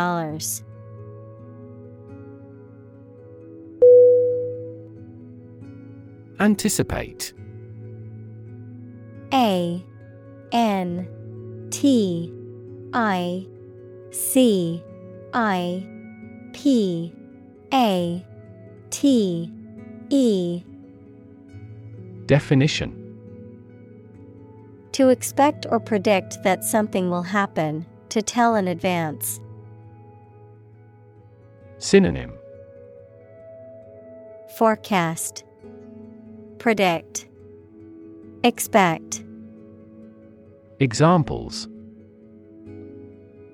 [6.40, 7.34] Anticipate
[9.34, 9.86] A
[10.54, 11.19] N
[11.72, 12.34] T
[12.94, 13.46] I
[14.12, 14.84] C
[15.34, 15.88] I
[16.54, 17.14] P
[17.74, 18.26] A
[18.90, 19.52] T
[20.10, 20.64] E.
[22.26, 22.96] Definition.
[24.94, 29.40] To expect or predict that something will happen, to tell in advance.
[31.78, 32.34] Synonym.
[34.58, 35.44] Forecast.
[36.58, 37.28] Predict.
[38.44, 39.24] Expect
[40.82, 41.68] Examples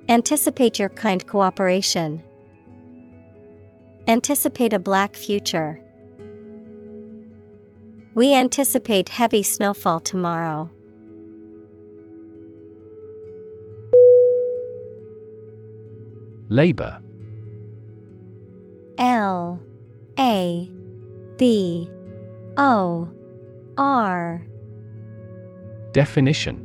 [0.07, 2.23] Anticipate your kind cooperation.
[4.07, 5.81] Anticipate a black future.
[8.13, 10.69] We anticipate heavy snowfall tomorrow.
[16.49, 17.01] Labor
[18.99, 19.59] L
[20.19, 20.71] A
[21.37, 21.89] B
[22.55, 23.09] O
[23.79, 24.45] R
[25.91, 26.64] Definition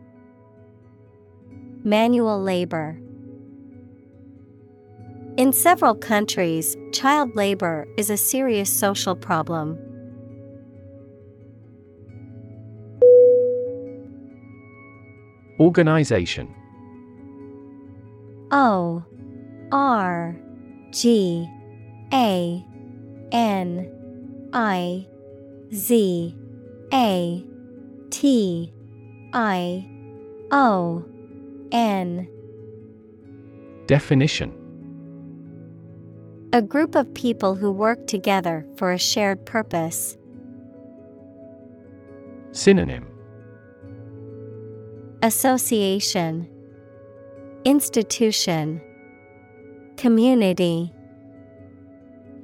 [1.83, 2.99] Manual labor.
[5.37, 9.79] In several countries, child labor is a serious social problem.
[15.59, 16.53] Organization
[18.51, 19.03] O
[19.71, 20.35] R
[20.91, 21.49] G
[22.13, 22.65] A
[23.31, 25.07] N I
[25.73, 26.35] Z
[26.93, 27.45] A
[28.11, 28.73] T
[29.33, 29.89] I
[30.51, 31.05] O
[31.71, 32.27] N.
[33.85, 34.53] Definition.
[36.53, 40.17] A group of people who work together for a shared purpose.
[42.51, 43.07] Synonym.
[45.23, 46.49] Association.
[47.63, 48.81] Institution.
[49.95, 50.91] Community.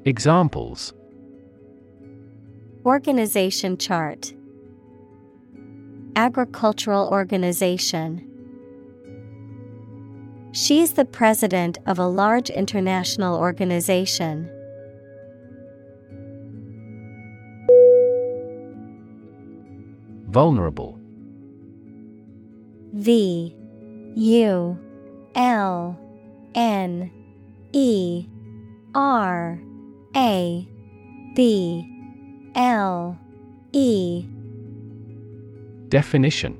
[0.06, 0.94] Examples.
[2.86, 4.34] Organization chart.
[6.16, 8.24] Agricultural organization
[10.58, 14.50] She is the president of a large international organization.
[20.30, 21.00] Vulnerable.
[22.94, 23.56] V
[24.16, 24.80] U
[25.36, 26.00] L
[26.56, 27.12] N
[27.72, 28.26] E
[28.96, 29.62] R
[30.16, 30.68] A
[31.36, 33.20] B L
[33.74, 34.26] E.
[35.90, 36.60] Definition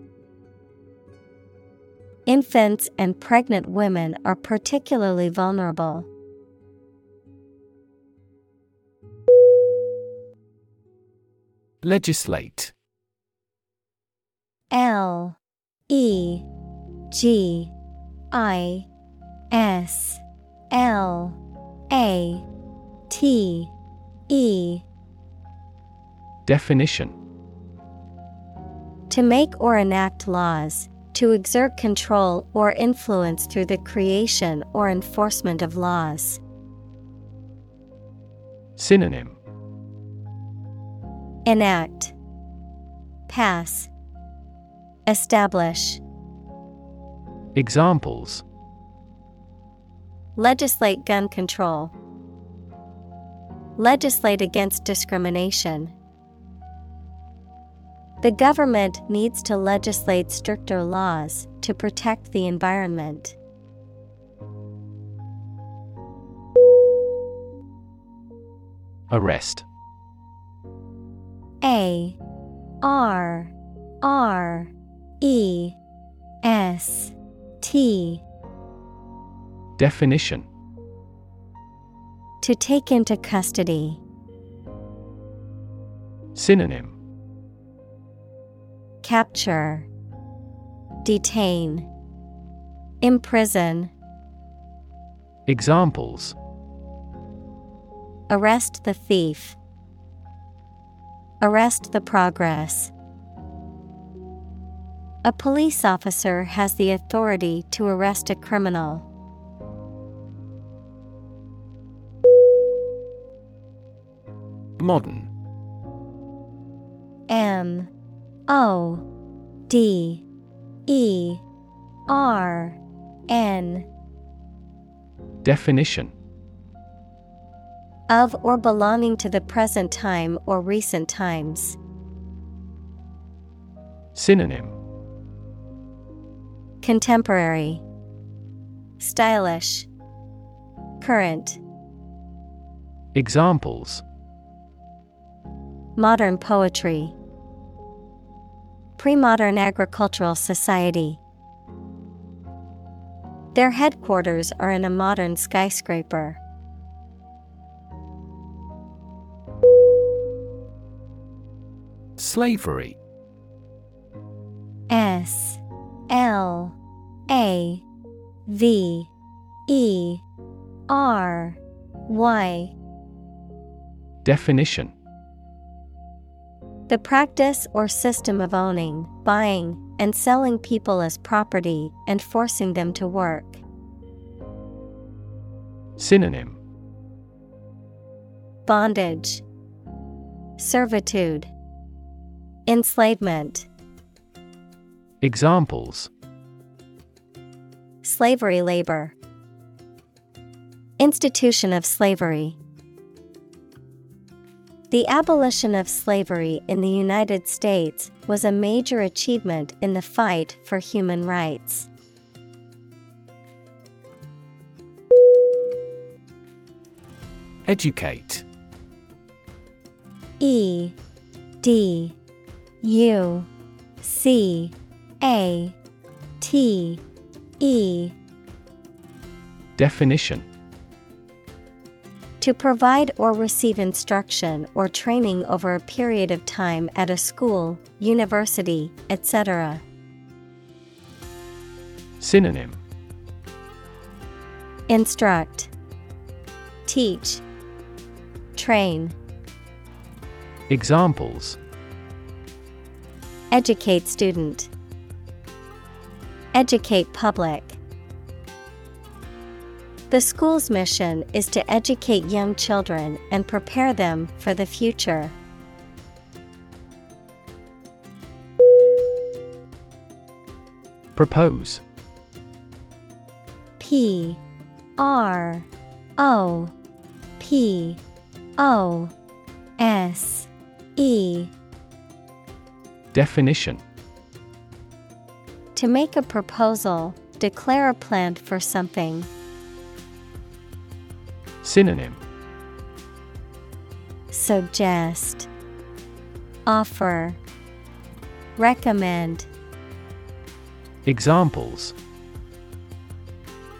[2.27, 6.05] Infants and pregnant women are particularly vulnerable.
[11.83, 12.73] Legislate.
[14.69, 15.35] L
[15.89, 16.43] E
[17.09, 17.71] G
[18.31, 18.85] I
[19.51, 20.19] S
[20.71, 21.33] L
[21.91, 22.39] A
[23.09, 23.67] T
[24.29, 24.79] E.
[26.45, 27.11] Definition.
[29.09, 35.61] To make or enact laws, to exert control or influence through the creation or enforcement
[35.61, 36.39] of laws.
[38.75, 39.35] Synonym
[41.45, 42.13] Enact,
[43.27, 43.89] Pass,
[45.07, 45.99] Establish.
[47.55, 48.43] Examples
[50.37, 51.91] Legislate gun control.
[53.77, 55.91] Legislate against discrimination.
[58.21, 63.35] The government needs to legislate stricter laws to protect the environment.
[69.11, 69.65] Arrest
[71.63, 72.15] A
[72.83, 73.51] R
[74.03, 74.67] R
[75.21, 75.73] E
[76.43, 77.11] S
[77.61, 78.21] T
[79.77, 80.47] Definition
[82.43, 83.99] To take into custody.
[86.35, 87.00] Synonym
[89.03, 89.85] Capture,
[91.03, 91.87] Detain,
[93.01, 93.89] Imprison,
[95.47, 96.35] Examples
[98.29, 99.55] Arrest the thief,
[101.41, 102.91] Arrest the progress.
[105.25, 109.07] A police officer has the authority to arrest a criminal.
[114.79, 115.27] Modern
[117.29, 117.87] M
[118.53, 118.99] O
[119.69, 120.25] D
[120.85, 121.37] E
[122.09, 122.77] R
[123.29, 123.87] N
[125.43, 126.11] Definition
[128.09, 131.77] Of or belonging to the present time or recent times.
[134.15, 134.69] Synonym
[136.81, 137.81] Contemporary,
[138.97, 139.87] Stylish,
[141.01, 141.57] Current.
[143.15, 144.03] Examples
[145.95, 147.13] Modern poetry.
[149.01, 151.17] Pre-modern agricultural society.
[153.55, 156.37] Their headquarters are in a modern skyscraper.
[162.17, 162.95] Slavery
[164.91, 165.57] S
[166.11, 166.71] L
[167.31, 167.81] A
[168.49, 169.09] V
[169.67, 170.19] E
[170.89, 171.57] R
[172.07, 172.75] Y
[174.21, 174.93] Definition
[176.91, 182.91] The practice or system of owning, buying, and selling people as property and forcing them
[182.95, 183.45] to work.
[185.95, 186.57] Synonym.
[188.65, 189.41] Bondage,
[190.57, 191.47] Servitude,
[192.67, 193.69] Enslavement,
[195.21, 196.09] Examples.
[198.01, 199.13] Slavery labor,
[200.99, 202.57] Institution of slavery.
[204.91, 210.57] The abolition of slavery in the United States was a major achievement in the fight
[210.65, 211.87] for human rights.
[217.69, 218.43] Educate.
[220.41, 220.91] E
[221.61, 222.13] D
[222.81, 223.45] U
[224.01, 224.71] C
[225.23, 225.73] A
[226.41, 226.99] T
[227.61, 228.11] E.
[229.77, 230.50] Definition
[232.41, 237.77] To provide or receive instruction or training over a period of time at a school,
[237.99, 239.79] university, etc.
[242.19, 242.71] Synonym.
[244.89, 245.69] Instruct,
[246.87, 247.39] Teach,
[248.55, 249.13] Train,
[250.71, 251.59] Examples.
[253.51, 254.69] Educate student,
[256.55, 257.70] Educate public.
[260.11, 265.31] The school's mission is to educate young children and prepare them for the future.
[271.15, 271.79] Propose
[273.79, 274.37] P
[274.97, 275.63] R
[276.17, 276.69] O
[277.39, 277.95] P
[278.57, 279.07] O
[279.79, 280.49] S
[280.97, 281.47] E
[283.13, 283.77] Definition
[285.75, 289.23] To make a proposal, declare a plan for something.
[291.71, 292.13] Synonym
[294.29, 295.47] Suggest,
[296.67, 297.33] Offer,
[298.57, 299.45] Recommend.
[301.05, 301.93] Examples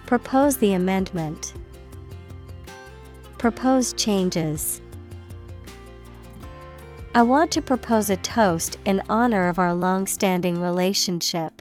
[0.05, 1.53] Propose the amendment.
[3.37, 4.81] Propose changes.
[7.13, 11.60] I want to propose a toast in honor of our long standing relationship.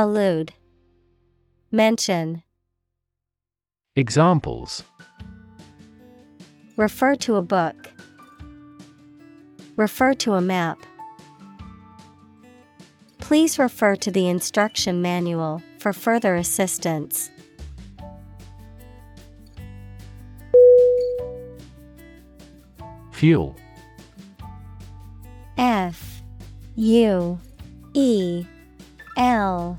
[0.00, 0.54] Allude,
[1.70, 2.42] Mention,
[3.96, 4.82] Examples.
[6.78, 7.76] Refer to a book,
[9.76, 10.78] Refer to a map.
[13.18, 17.30] Please refer to the instruction manual for further assistance.
[23.12, 23.54] Fuel.
[25.58, 26.22] F
[26.76, 27.38] U
[27.92, 28.46] E
[29.18, 29.78] L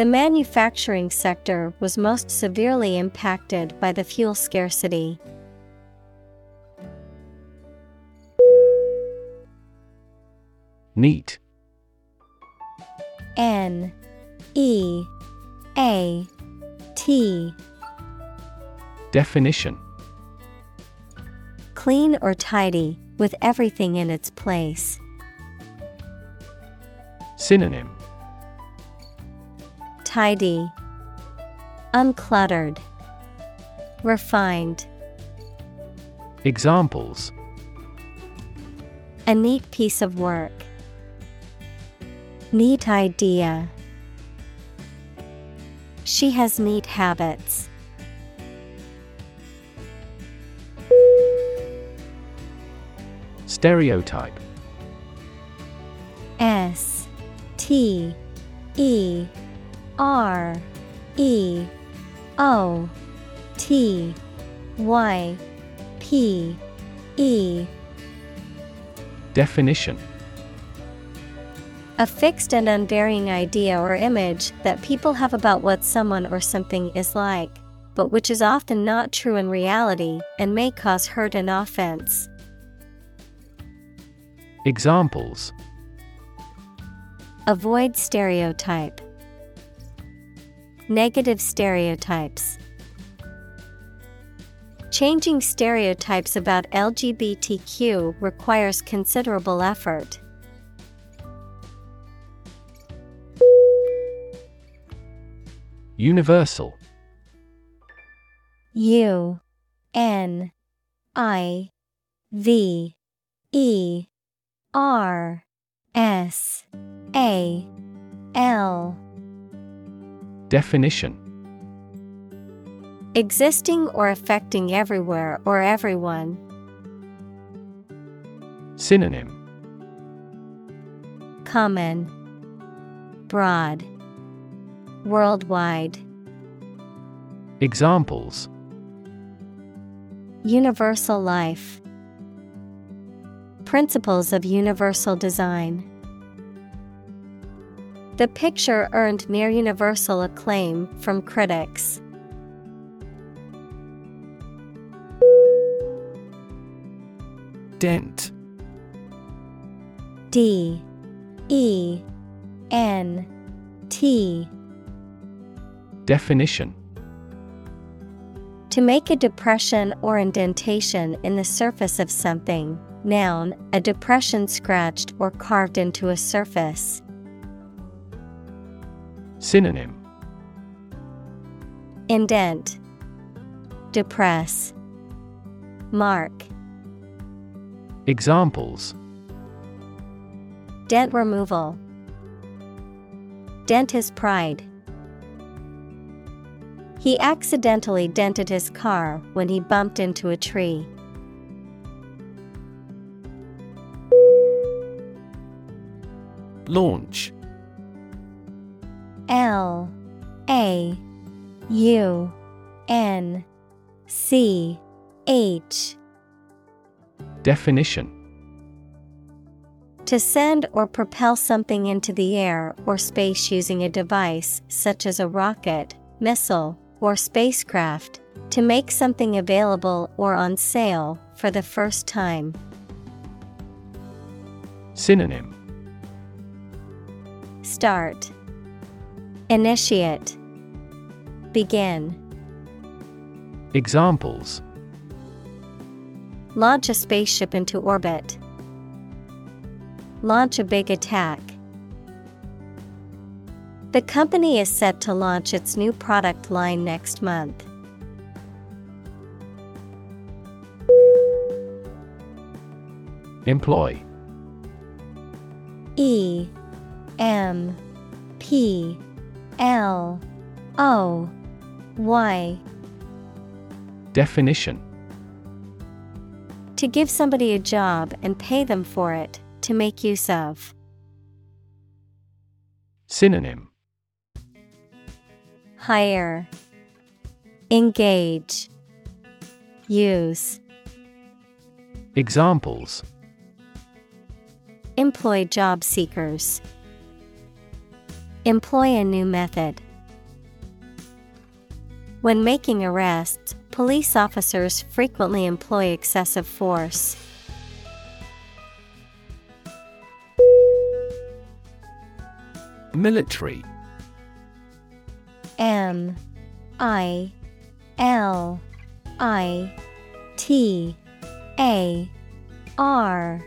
[0.00, 5.20] The manufacturing sector was most severely impacted by the fuel scarcity.
[10.96, 11.38] Neat.
[13.36, 13.92] N.
[14.54, 15.04] E.
[15.76, 16.26] A.
[16.94, 17.54] T.
[19.12, 19.76] Definition.
[21.74, 24.98] Clean or tidy, with everything in its place.
[27.36, 27.99] Synonym
[30.10, 30.68] Tidy,
[31.94, 32.78] Uncluttered,
[34.02, 34.84] Refined.
[36.42, 37.30] Examples
[39.28, 40.50] A neat piece of work.
[42.50, 43.68] Neat idea.
[46.02, 47.68] She has neat habits.
[53.46, 54.40] Stereotype
[56.40, 57.06] S
[57.56, 58.12] T
[58.74, 59.28] E
[60.00, 60.56] R
[61.18, 61.66] E
[62.38, 62.88] O
[63.58, 64.14] T
[64.78, 65.36] Y
[65.98, 66.56] P
[67.18, 67.66] E
[69.34, 69.98] Definition
[71.98, 76.88] A fixed and unvarying idea or image that people have about what someone or something
[76.96, 77.50] is like,
[77.94, 82.26] but which is often not true in reality and may cause hurt and offense.
[84.64, 85.52] Examples
[87.46, 89.02] Avoid stereotype.
[90.90, 92.58] Negative stereotypes.
[94.90, 100.18] Changing stereotypes about LGBTQ requires considerable effort.
[105.96, 106.74] Universal
[108.72, 109.38] U
[109.94, 110.50] N
[111.14, 111.70] I
[112.32, 112.96] V
[113.52, 114.06] E
[114.74, 115.44] R
[115.94, 116.64] S
[117.14, 117.64] A
[118.34, 118.98] L
[120.50, 121.16] Definition
[123.14, 126.36] Existing or affecting everywhere or everyone.
[128.74, 129.28] Synonym
[131.44, 132.10] Common,
[133.28, 133.84] Broad,
[135.04, 135.98] Worldwide.
[137.60, 138.48] Examples
[140.42, 141.80] Universal life.
[143.66, 145.89] Principles of universal design.
[148.20, 152.02] The picture earned near universal acclaim from critics.
[157.78, 158.30] Dent
[160.28, 160.82] D
[161.48, 162.02] E
[162.70, 163.26] N
[163.88, 164.46] T
[166.04, 166.74] Definition
[168.68, 172.78] To make a depression or indentation in the surface of something.
[173.02, 177.00] Noun, a depression scratched or carved into a surface.
[179.40, 179.96] Synonym
[182.10, 182.78] Indent,
[183.90, 184.74] Depress,
[185.92, 186.30] Mark.
[188.06, 188.94] Examples
[190.88, 191.78] Dent removal.
[193.64, 194.62] Dent his pride.
[196.98, 200.86] He accidentally dented his car when he bumped into a tree.
[206.68, 207.32] Launch
[209.30, 209.88] L
[210.48, 210.98] A
[211.70, 212.32] U
[212.88, 213.44] N
[214.08, 214.78] C
[215.28, 215.96] H.
[217.44, 218.16] Definition.
[220.06, 225.20] To send or propel something into the air or space using a device such as
[225.20, 228.20] a rocket, missile, or spacecraft,
[228.50, 232.52] to make something available or on sale for the first time.
[234.94, 235.54] Synonym.
[237.62, 238.32] Start
[239.50, 240.38] Initiate
[241.50, 242.14] Begin
[243.74, 244.62] Examples
[246.54, 248.38] Launch a spaceship into orbit.
[250.22, 251.40] Launch a big attack.
[253.90, 257.66] The company is set to launch its new product line next month.
[263.46, 264.00] Employ
[265.96, 266.46] E
[267.18, 267.76] M
[268.38, 268.96] P
[269.60, 270.18] L
[270.78, 271.28] O
[271.98, 272.58] Y
[274.14, 274.80] Definition
[276.76, 280.74] To give somebody a job and pay them for it, to make use of.
[283.06, 283.68] Synonym
[285.76, 286.48] Hire,
[287.70, 288.70] Engage,
[289.88, 290.60] Use.
[292.16, 293.02] Examples
[294.96, 296.62] Employ job seekers.
[298.46, 299.82] Employ a new method.
[302.22, 307.16] When making arrests, police officers frequently employ excessive force.
[312.94, 313.62] Military
[315.58, 316.16] M
[316.80, 317.30] I
[317.98, 318.58] L
[319.18, 319.74] I
[320.38, 320.96] T
[321.58, 322.10] A
[322.78, 323.44] R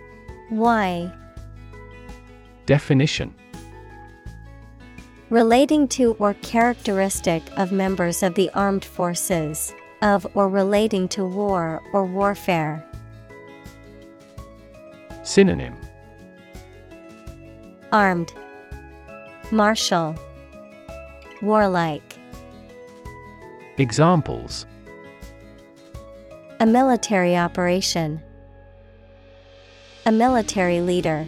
[0.51, 1.11] Y.
[2.67, 3.33] Definition
[5.33, 9.73] Relating to or characteristic of members of the armed forces,
[10.03, 12.85] of or relating to war or warfare.
[15.23, 15.75] Synonym
[17.91, 18.31] Armed,
[19.49, 20.15] Martial,
[21.41, 22.19] Warlike.
[23.79, 24.67] Examples
[26.59, 28.21] A military operation,
[30.05, 31.25] a military leader.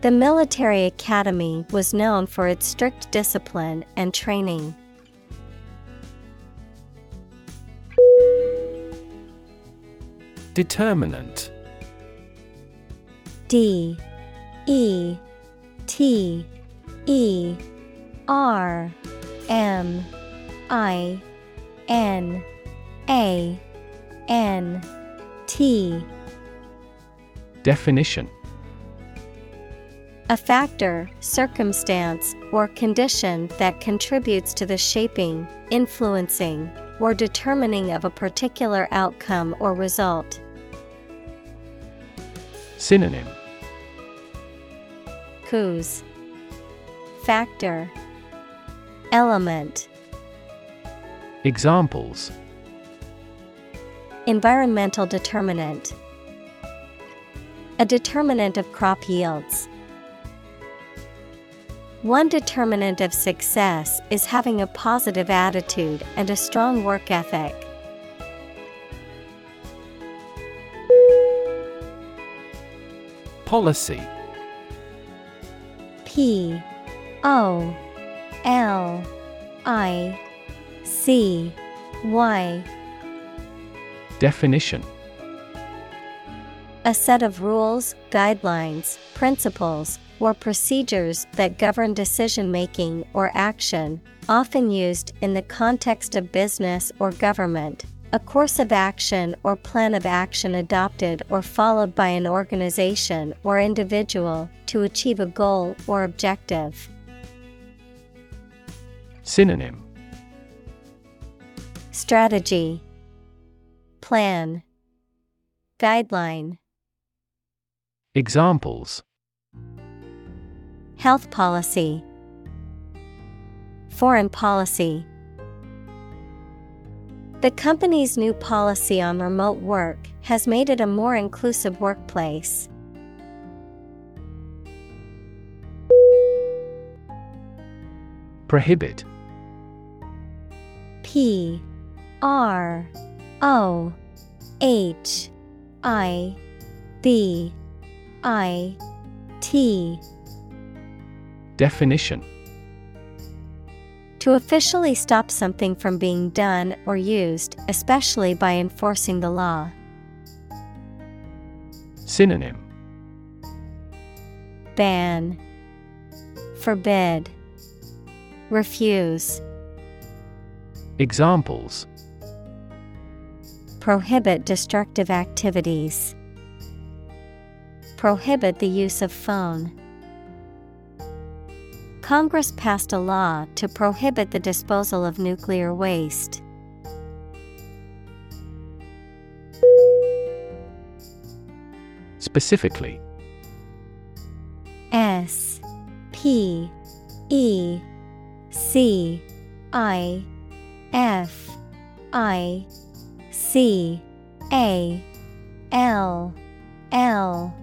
[0.00, 4.76] The military academy was known for its strict discipline and training.
[10.54, 11.50] Determinant.
[13.48, 13.96] D.
[14.66, 15.16] E.
[15.88, 16.46] T.
[17.06, 17.56] E.
[18.28, 18.92] R.
[19.48, 20.04] M.
[20.70, 21.20] I.
[21.88, 22.44] N.
[23.08, 23.58] A.
[24.28, 24.80] N.
[25.48, 26.04] T.
[27.64, 28.28] Definition
[30.30, 36.70] A factor, circumstance, or condition that contributes to the shaping, influencing,
[37.00, 40.38] or determining of a particular outcome or result.
[42.76, 43.26] Synonym.
[45.48, 46.02] Cause.
[47.24, 47.90] Factor.
[49.12, 49.88] Element.
[51.44, 52.30] Examples.
[54.26, 55.94] Environmental determinant.
[57.78, 59.70] A determinant of crop yields.
[62.02, 67.56] One determinant of success is having a positive attitude and a strong work ethic.
[73.46, 74.00] Policy.
[76.04, 76.62] P
[77.24, 77.76] O
[78.44, 79.02] L
[79.66, 80.20] I
[80.84, 81.52] C
[82.04, 82.64] Y.
[84.20, 84.84] Definition.
[86.84, 94.70] A set of rules, guidelines, principles, or procedures that govern decision making or action, often
[94.70, 97.84] used in the context of business or government.
[98.12, 103.60] A course of action or plan of action adopted or followed by an organization or
[103.60, 106.88] individual to achieve a goal or objective.
[109.22, 109.84] Synonym.
[111.90, 112.82] Strategy.
[114.00, 114.62] Plan.
[115.78, 116.56] Guideline.
[118.14, 119.02] Examples
[120.98, 122.02] Health policy.
[123.90, 125.06] Foreign policy.
[127.40, 132.68] The company's new policy on remote work has made it a more inclusive workplace.
[138.48, 139.04] Prohibit.
[141.04, 141.62] P
[142.22, 142.90] R
[143.40, 143.92] O
[144.60, 145.30] H
[145.84, 146.36] I
[147.02, 147.54] B
[148.24, 148.76] I
[149.40, 150.00] T
[151.58, 152.24] Definition
[154.20, 159.68] To officially stop something from being done or used, especially by enforcing the law.
[161.96, 162.56] Synonym
[164.76, 165.36] Ban
[166.60, 167.28] Forbid
[168.50, 169.42] Refuse
[171.00, 171.88] Examples
[173.80, 176.14] Prohibit destructive activities.
[177.96, 179.72] Prohibit the use of phone.
[182.08, 186.42] Congress passed a law to prohibit the disposal of nuclear waste.
[192.16, 192.98] Specifically
[194.90, 195.60] S
[196.12, 196.70] P
[197.28, 197.78] E
[198.48, 199.22] C
[199.74, 200.24] I
[200.94, 201.50] F
[202.14, 202.64] I
[203.30, 204.02] C
[204.50, 205.04] A
[205.72, 206.34] L
[206.90, 207.54] L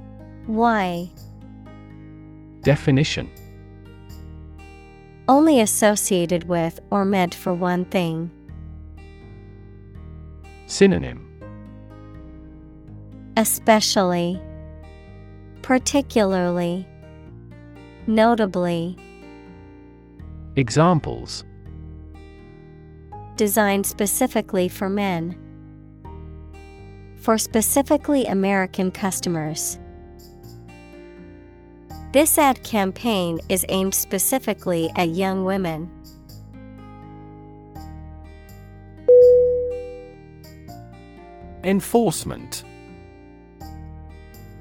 [0.45, 1.09] Y
[2.61, 3.27] Definition
[5.27, 8.29] Only associated with or meant for one thing.
[10.67, 11.21] Synonym
[13.37, 14.41] Especially,
[15.61, 16.87] particularly,
[18.07, 18.97] notably,
[20.57, 21.43] Examples
[23.35, 25.35] designed specifically for men.
[27.17, 29.77] For specifically American customers.
[32.15, 35.91] This ad campaign is aimed specifically at young women.
[41.65, 42.63] Enforcement.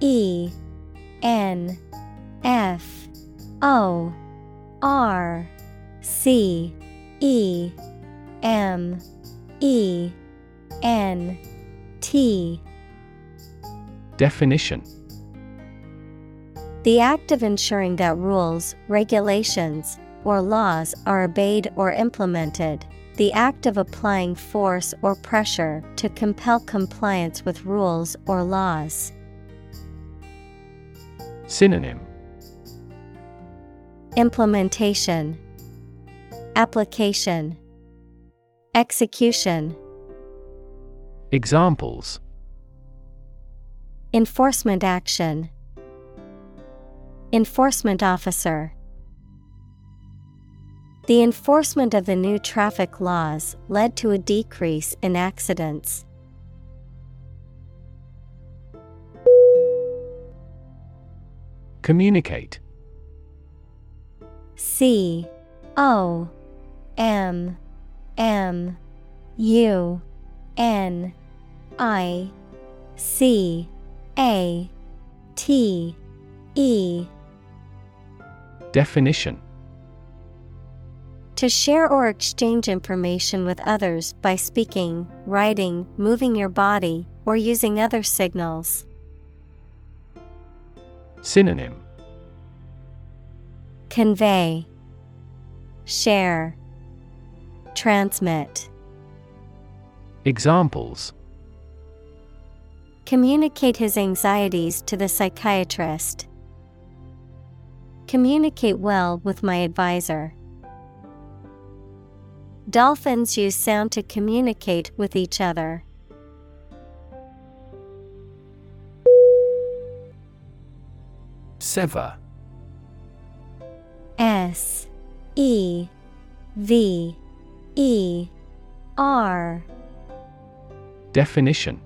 [0.01, 0.51] E
[1.23, 1.79] N
[2.43, 3.07] F
[3.63, 4.13] O
[4.83, 5.49] R
[6.01, 6.75] C
[7.21, 7.71] E
[8.43, 8.99] M
[9.61, 10.11] E
[10.83, 11.39] N
[12.01, 12.61] T.
[14.17, 14.83] Definition
[16.85, 22.85] The act of ensuring that rules, regulations, or laws are obeyed or implemented.
[23.17, 29.13] The act of applying force or pressure to compel compliance with rules or laws.
[31.47, 32.01] Synonym
[34.19, 35.39] Implementation,
[36.55, 37.57] Application,
[38.75, 39.75] Execution.
[41.33, 42.21] Examples
[44.13, 45.49] Enforcement action,
[47.35, 48.73] Enforcement officer.
[51.09, 56.05] The enforcement of the new traffic laws led to a decrease in accidents.
[61.83, 62.61] Communicate
[64.55, 65.27] C
[65.77, 66.31] O
[66.97, 67.57] M
[68.17, 68.77] M
[69.39, 70.01] U
[70.57, 71.13] N
[71.81, 72.31] I
[72.95, 73.69] C
[74.17, 74.71] A
[75.35, 75.97] T
[76.55, 77.07] E
[78.75, 79.41] Definition
[81.37, 87.79] To share or exchange information with others by speaking, writing, moving your body, or using
[87.79, 88.85] other signals.
[91.23, 91.81] Synonym
[93.91, 94.67] Convey,
[95.85, 96.57] Share,
[97.77, 98.69] Transmit.
[100.25, 101.13] Examples
[103.07, 106.27] Communicate his anxieties to the psychiatrist.
[108.15, 110.35] Communicate well with my advisor.
[112.71, 115.83] Dolphins use sound to communicate with each other.
[121.59, 122.15] Sever
[124.17, 124.87] S
[125.35, 125.89] E
[126.55, 127.17] V
[127.75, 128.29] E
[128.97, 129.65] R
[131.13, 131.81] Definition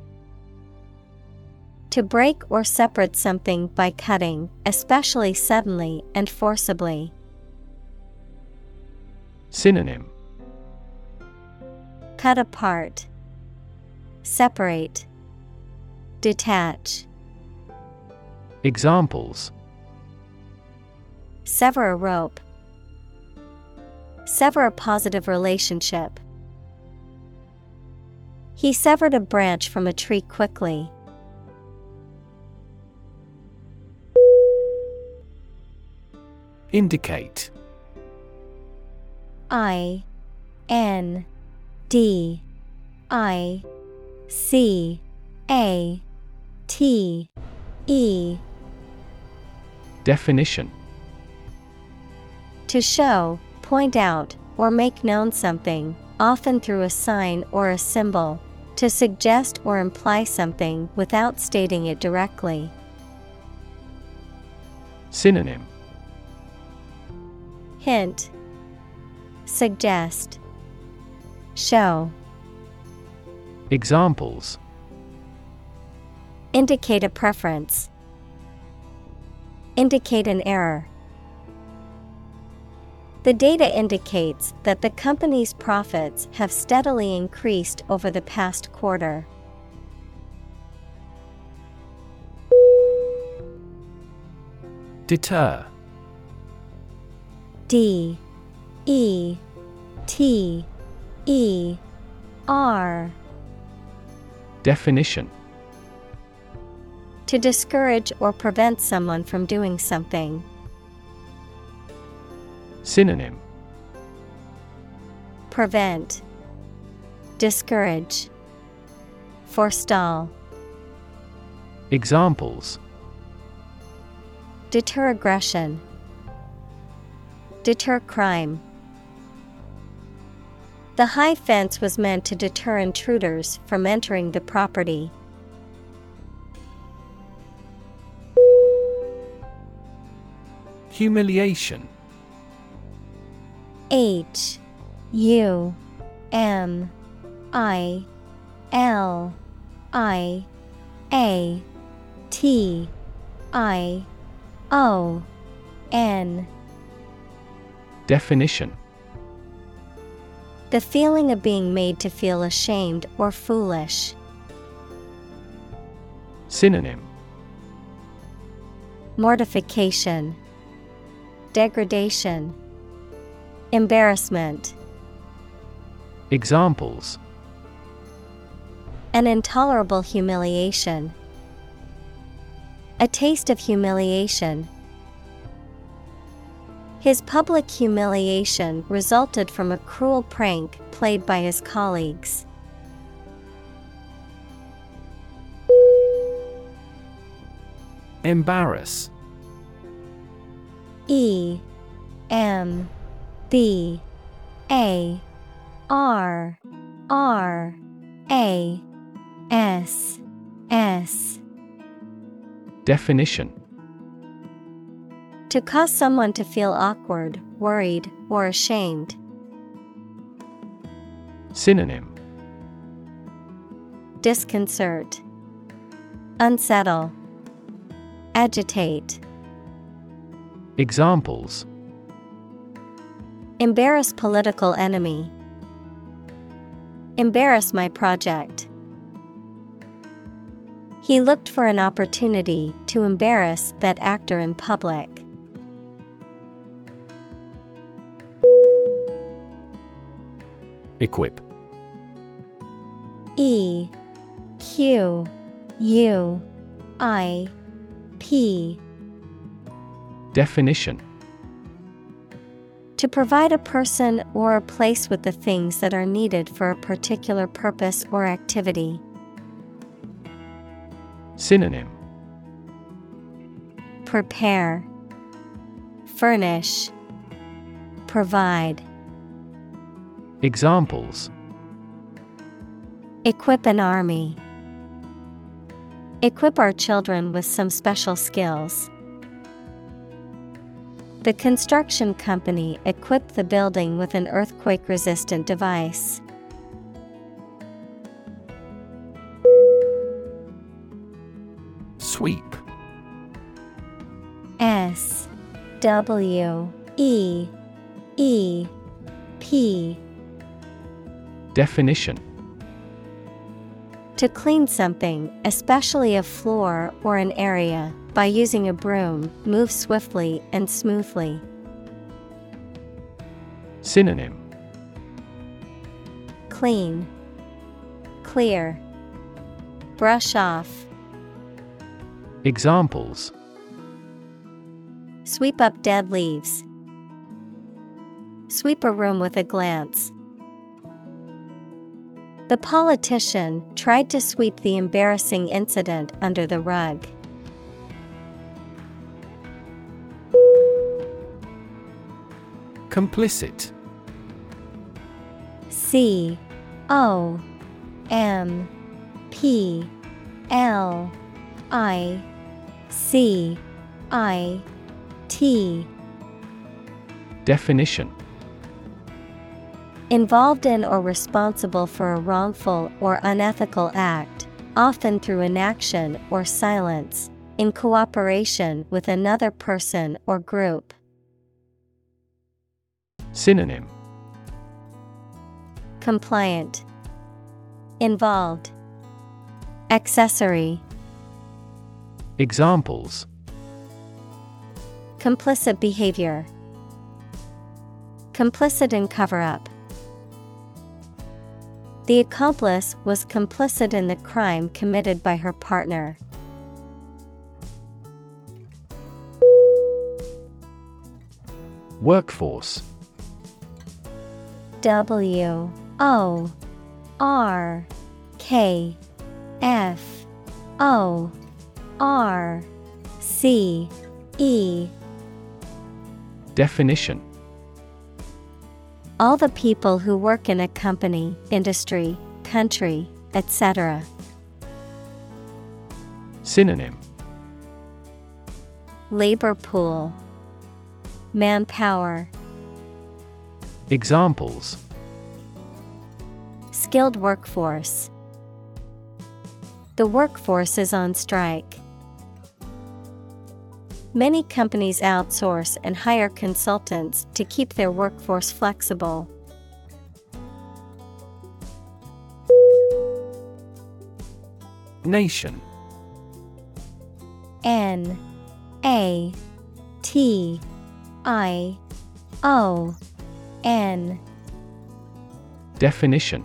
[1.91, 7.13] To break or separate something by cutting, especially suddenly and forcibly.
[9.51, 10.11] Synonym
[12.19, 13.07] Cut apart,
[14.23, 15.07] Separate,
[16.21, 17.07] Detach.
[18.65, 19.51] Examples
[21.45, 22.41] Sever a rope.
[24.27, 26.21] Sever a positive relationship.
[28.55, 30.91] He severed a branch from a tree quickly.
[36.73, 37.51] Indicate.
[39.51, 40.05] I
[40.69, 41.25] N
[41.89, 42.43] D
[43.11, 43.63] I
[44.29, 45.01] C
[45.51, 46.03] A
[46.67, 47.31] T
[47.87, 48.39] E.
[50.05, 50.71] Definition.
[52.67, 58.39] To show, point out, or make known something, often through a sign or a symbol,
[58.77, 62.71] to suggest or imply something without stating it directly.
[65.11, 65.67] Synonym
[67.89, 68.31] Hint,
[69.47, 70.41] Suggest,
[71.55, 72.13] Show,
[73.71, 74.59] Examples
[76.53, 77.89] Indicate a preference,
[79.77, 80.87] Indicate an error.
[83.23, 89.27] The data indicates that the company's profits have steadily increased over the past quarter.
[95.07, 95.65] Deter
[97.69, 98.17] D
[98.87, 99.37] E
[100.07, 100.65] T
[101.27, 101.77] E
[102.49, 103.13] R.
[104.63, 105.31] Definition.
[107.27, 110.43] To discourage or prevent someone from doing something.
[112.83, 113.39] Synonym.
[115.51, 116.23] Prevent,
[117.37, 118.31] Discourage,
[119.47, 120.31] Forestall,
[121.91, 122.79] Examples.
[124.71, 125.81] Deter aggression,
[127.69, 128.63] Deter crime.
[130.97, 135.11] The high fence was meant to deter intruders from entering the property.
[140.89, 141.87] Humiliation
[143.91, 144.59] H
[145.13, 145.75] U
[146.33, 146.91] M
[147.53, 148.03] I
[148.73, 149.35] L
[149.93, 150.43] I
[151.13, 151.63] A
[152.31, 152.89] T
[153.53, 154.07] I
[154.71, 155.23] O
[155.93, 156.47] N
[158.09, 158.75] Definition
[160.71, 164.15] The feeling of being made to feel ashamed or foolish.
[166.49, 167.07] Synonym
[169.19, 170.35] Mortification,
[171.53, 172.55] Degradation,
[173.73, 174.73] Embarrassment.
[176.31, 177.19] Examples
[179.13, 181.13] An intolerable humiliation.
[183.01, 184.67] A taste of humiliation.
[187.09, 192.45] His public humiliation resulted from a cruel prank played by his colleagues.
[198.25, 199.09] Embarrass.
[201.07, 201.59] E
[202.29, 202.91] M
[203.49, 204.03] B
[204.71, 205.19] A
[205.89, 206.59] R
[207.09, 207.75] R
[208.31, 208.83] A
[209.51, 210.21] S
[210.71, 211.39] S.
[212.85, 213.58] Definition
[215.51, 219.17] To cause someone to feel awkward, worried, or ashamed.
[221.55, 222.15] Synonym
[224.21, 225.23] Disconcert,
[226.39, 227.11] Unsettle,
[228.35, 229.21] Agitate.
[230.77, 231.65] Examples
[233.59, 235.33] Embarrass political enemy.
[237.17, 238.69] Embarrass my project.
[241.03, 245.18] He looked for an opportunity to embarrass that actor in public.
[251.01, 251.41] Equip.
[253.37, 253.89] E
[254.59, 255.27] Q
[255.79, 256.43] U
[257.01, 257.49] I
[258.19, 258.79] P.
[260.33, 261.01] Definition.
[262.97, 266.77] To provide a person or a place with the things that are needed for a
[266.77, 269.01] particular purpose or activity.
[271.37, 271.89] Synonym.
[274.05, 274.85] Prepare,
[276.17, 276.91] Furnish,
[278.09, 278.83] Provide.
[280.43, 281.33] Examples
[283.25, 284.37] Equip an army.
[286.23, 288.89] Equip our children with some special skills.
[291.25, 296.21] The construction company equipped the building with an earthquake resistant device.
[301.99, 302.55] Sweep
[304.61, 305.27] S
[305.81, 307.49] W E
[308.17, 308.69] E
[309.41, 309.99] P
[311.59, 312.17] Definition
[314.17, 320.41] To clean something, especially a floor or an area, by using a broom, move swiftly
[320.53, 321.41] and smoothly.
[323.81, 324.39] Synonym
[326.49, 327.05] Clean,
[328.23, 328.79] Clear,
[329.97, 330.87] Brush off,
[332.45, 333.33] Examples
[335.25, 336.63] Sweep up dead leaves.
[338.47, 340.13] Sweep a room with a glance.
[342.49, 347.07] The politician tried to sweep the embarrassing incident under the rug.
[352.89, 353.71] Complicit.
[355.69, 356.39] C
[356.89, 357.39] O
[358.11, 358.67] M
[359.31, 359.87] P
[360.51, 361.13] L
[361.71, 362.23] I
[362.89, 363.59] C
[364.11, 364.59] I
[365.29, 365.87] T.
[367.45, 368.11] Definition
[370.11, 377.29] Involved in or responsible for a wrongful or unethical act, often through inaction or silence,
[377.59, 380.95] in cooperation with another person or group.
[383.33, 383.87] Synonym.
[386.01, 386.87] Compliant,
[388.01, 388.71] Involved,
[389.91, 390.81] Accessory,
[392.39, 393.27] Examples.
[395.19, 396.47] Complicit behavior,
[398.33, 399.69] Complicit in cover up.
[402.09, 406.17] The accomplice was complicit in the crime committed by her partner.
[412.01, 412.81] Workforce.
[414.81, 415.71] W
[416.01, 416.53] O
[417.21, 417.87] R
[418.39, 418.97] K
[419.61, 420.01] F
[420.81, 421.31] O
[422.01, 422.63] R
[423.21, 423.87] C
[424.39, 424.89] E.
[426.55, 427.28] Definition
[429.21, 434.01] All the people who work in a company, industry, country, etc.
[436.45, 436.97] Synonym
[439.11, 440.13] Labor pool,
[441.33, 442.29] Manpower,
[443.91, 444.77] Examples
[446.71, 448.11] Skilled workforce.
[449.97, 451.78] The workforce is on strike.
[454.19, 459.31] Many companies outsource and hire consultants to keep their workforce flexible.
[465.05, 465.61] Nation.
[467.63, 468.19] N.
[468.85, 469.33] A.
[470.03, 470.61] T.
[471.25, 471.79] I.
[472.43, 472.97] O.
[473.63, 474.19] N.
[475.79, 476.45] Definition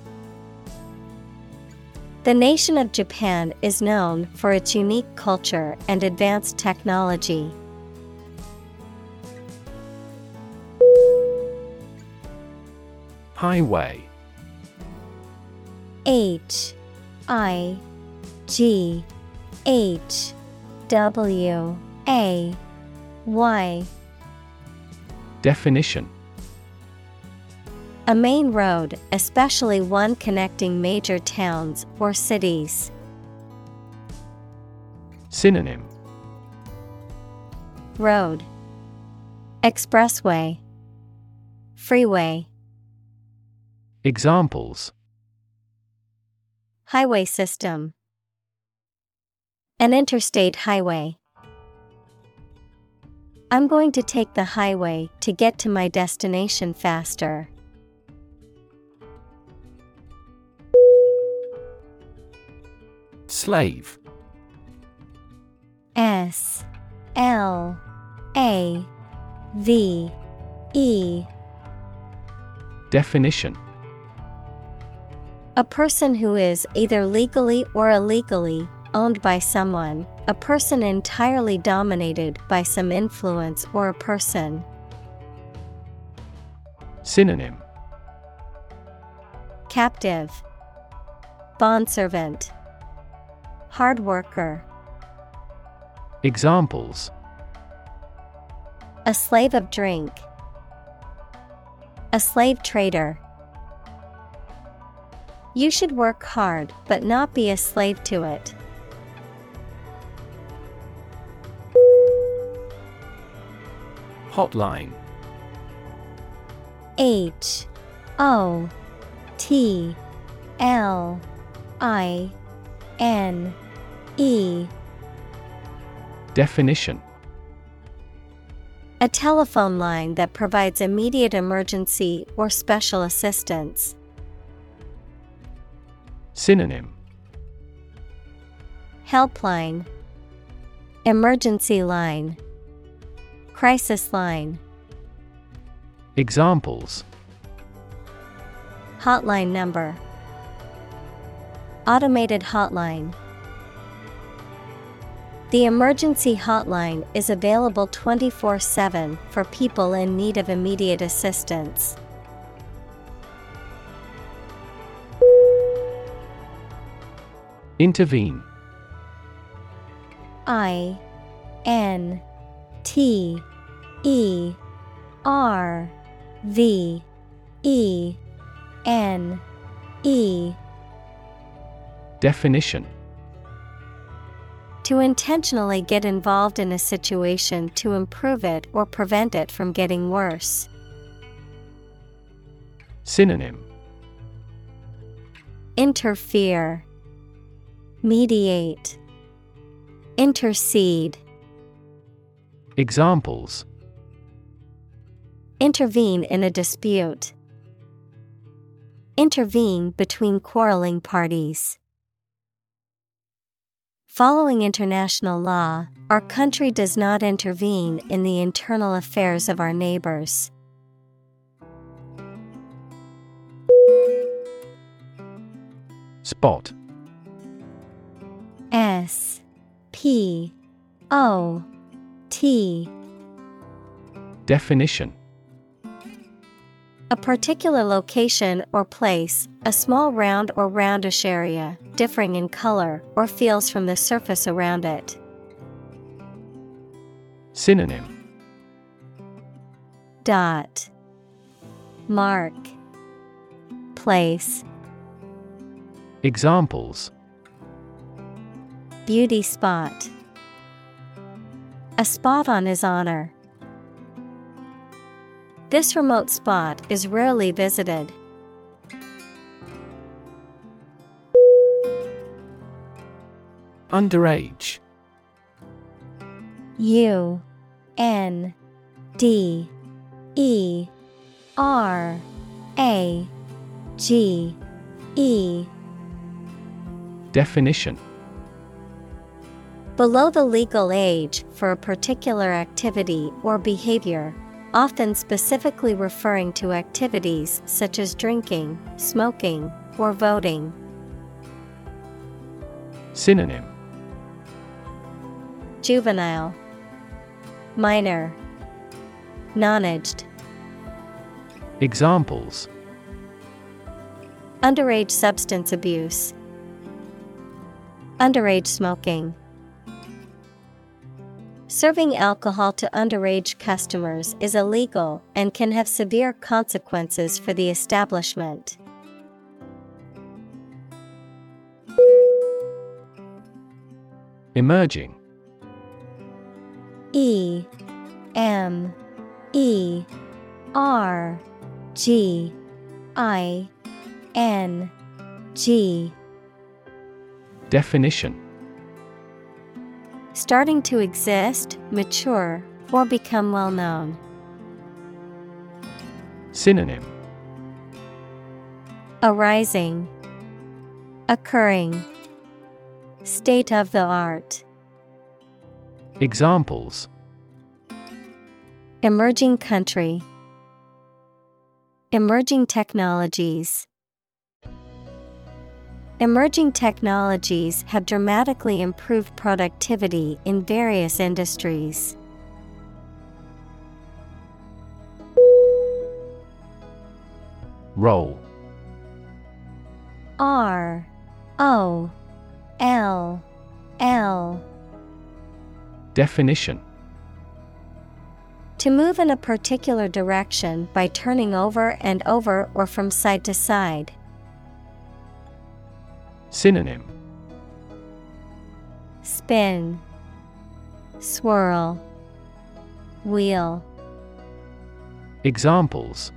[2.23, 7.49] The nation of Japan is known for its unique culture and advanced technology.
[13.33, 14.03] Highway.
[16.05, 16.75] H
[17.27, 17.75] I
[18.45, 19.03] G
[19.65, 20.33] H
[20.89, 21.77] W
[22.07, 22.55] A
[23.25, 23.83] Y.
[25.41, 26.07] Definition
[28.07, 32.91] A main road, especially one connecting major towns or cities.
[35.29, 35.83] Synonym
[37.99, 38.43] Road
[39.63, 40.57] Expressway
[41.75, 42.47] Freeway
[44.03, 44.91] Examples
[46.85, 47.93] Highway system
[49.79, 51.17] An interstate highway.
[53.51, 57.47] I'm going to take the highway to get to my destination faster.
[63.31, 63.97] Slave.
[65.95, 66.65] S
[67.15, 67.79] L
[68.35, 68.85] A
[69.55, 70.11] V
[70.73, 71.23] E.
[72.89, 73.57] Definition.
[75.55, 82.37] A person who is either legally or illegally owned by someone, a person entirely dominated
[82.49, 84.61] by some influence or a person.
[87.03, 87.55] Synonym.
[89.69, 90.29] Captive.
[91.57, 92.51] Bondservant
[93.71, 94.65] Hard worker.
[96.23, 97.09] Examples.
[99.05, 100.11] A slave of drink.
[102.11, 103.17] A slave trader.
[105.55, 108.53] You should work hard but not be a slave to it.
[114.31, 114.91] Hotline.
[116.97, 117.67] H
[118.19, 118.69] O
[119.37, 119.95] T
[120.59, 121.21] L
[121.79, 122.29] I
[123.01, 123.51] N
[124.17, 124.67] E.
[126.35, 127.01] Definition.
[129.01, 133.95] A telephone line that provides immediate emergency or special assistance.
[136.33, 136.93] Synonym.
[139.07, 139.87] Helpline.
[141.03, 142.37] Emergency line.
[143.53, 144.59] Crisis line.
[146.15, 147.03] Examples.
[148.99, 149.95] Hotline number
[151.91, 153.13] Automated hotline
[155.49, 161.97] The emergency hotline is available 24 7 for people in need of immediate assistance.
[167.77, 168.41] Intervene
[170.47, 170.97] I
[171.65, 172.21] N
[172.85, 173.43] T
[174.03, 174.53] E
[175.25, 175.91] R
[176.45, 177.03] V
[177.63, 178.15] E
[178.85, 179.41] N
[180.03, 180.53] E
[182.21, 182.85] Definition
[184.83, 190.11] To intentionally get involved in a situation to improve it or prevent it from getting
[190.11, 190.69] worse.
[193.03, 193.65] Synonym
[195.75, 196.85] Interfere,
[198.03, 198.99] Mediate,
[200.15, 201.17] Intercede.
[202.77, 203.65] Examples
[205.59, 207.33] Intervene in a dispute.
[209.17, 211.79] Intervene between quarreling parties.
[214.11, 220.51] Following international law, our country does not intervene in the internal affairs of our neighbors.
[226.23, 226.73] Spot.
[228.73, 229.39] S
[229.93, 230.51] P
[231.09, 231.63] O
[232.29, 232.89] T.
[234.45, 235.13] Definition
[237.11, 243.27] A particular location or place, a small round or roundish area, differing in color or
[243.27, 245.19] feels from the surface around it.
[247.51, 248.29] Synonym.
[250.23, 250.89] Dot.
[252.07, 252.53] Mark.
[253.95, 254.63] Place.
[256.23, 257.11] Examples.
[259.05, 260.09] Beauty spot.
[261.97, 263.33] A spot on his honor.
[265.71, 268.11] This remote spot is rarely visited.
[273.89, 274.79] Underage.
[276.77, 277.41] U
[277.97, 278.53] N
[279.15, 279.69] D
[280.35, 280.87] E
[281.57, 282.19] R
[282.77, 283.27] A
[283.95, 284.53] G
[285.15, 285.65] E
[287.31, 287.97] Definition
[289.95, 294.35] Below the legal age for a particular activity or behavior,
[294.73, 300.73] often specifically referring to activities such as drinking, smoking, or voting.
[303.13, 303.65] Synonym.
[305.81, 306.53] Juvenile,
[307.75, 308.33] Minor,
[309.55, 310.25] Nonaged,
[311.81, 312.69] Examples.
[314.61, 316.33] Underage substance abuse,
[318.19, 319.33] Underage smoking.
[321.73, 328.77] Serving alcohol to underage customers is illegal and can have severe consequences for the establishment.
[334.53, 335.15] Emerging.
[337.13, 337.63] E
[338.35, 338.93] M
[339.53, 340.03] E
[340.75, 341.39] R
[341.93, 342.53] G
[343.15, 343.69] I
[344.35, 344.91] N
[345.53, 346.11] G.
[347.69, 348.50] Definition
[350.41, 354.17] Starting to exist, mature, or become well known.
[356.51, 357.05] Synonym
[359.21, 360.07] Arising,
[361.29, 362.03] Occurring,
[363.23, 364.63] State of the art.
[366.19, 367.07] Examples
[369.03, 370.23] Emerging country,
[372.11, 373.85] Emerging technologies.
[376.21, 382.15] Emerging technologies have dramatically improved productivity in various industries.
[387.95, 388.39] Roll.
[390.37, 391.07] R.
[391.57, 392.11] O.
[392.79, 393.43] L.
[393.99, 394.63] L.
[396.13, 396.79] Definition.
[398.77, 403.55] To move in a particular direction by turning over and over or from side to
[403.55, 404.11] side.
[406.51, 407.03] Synonym
[409.23, 409.97] Spin,
[411.19, 411.95] Swirl,
[413.23, 413.83] Wheel,
[415.45, 416.33] Examples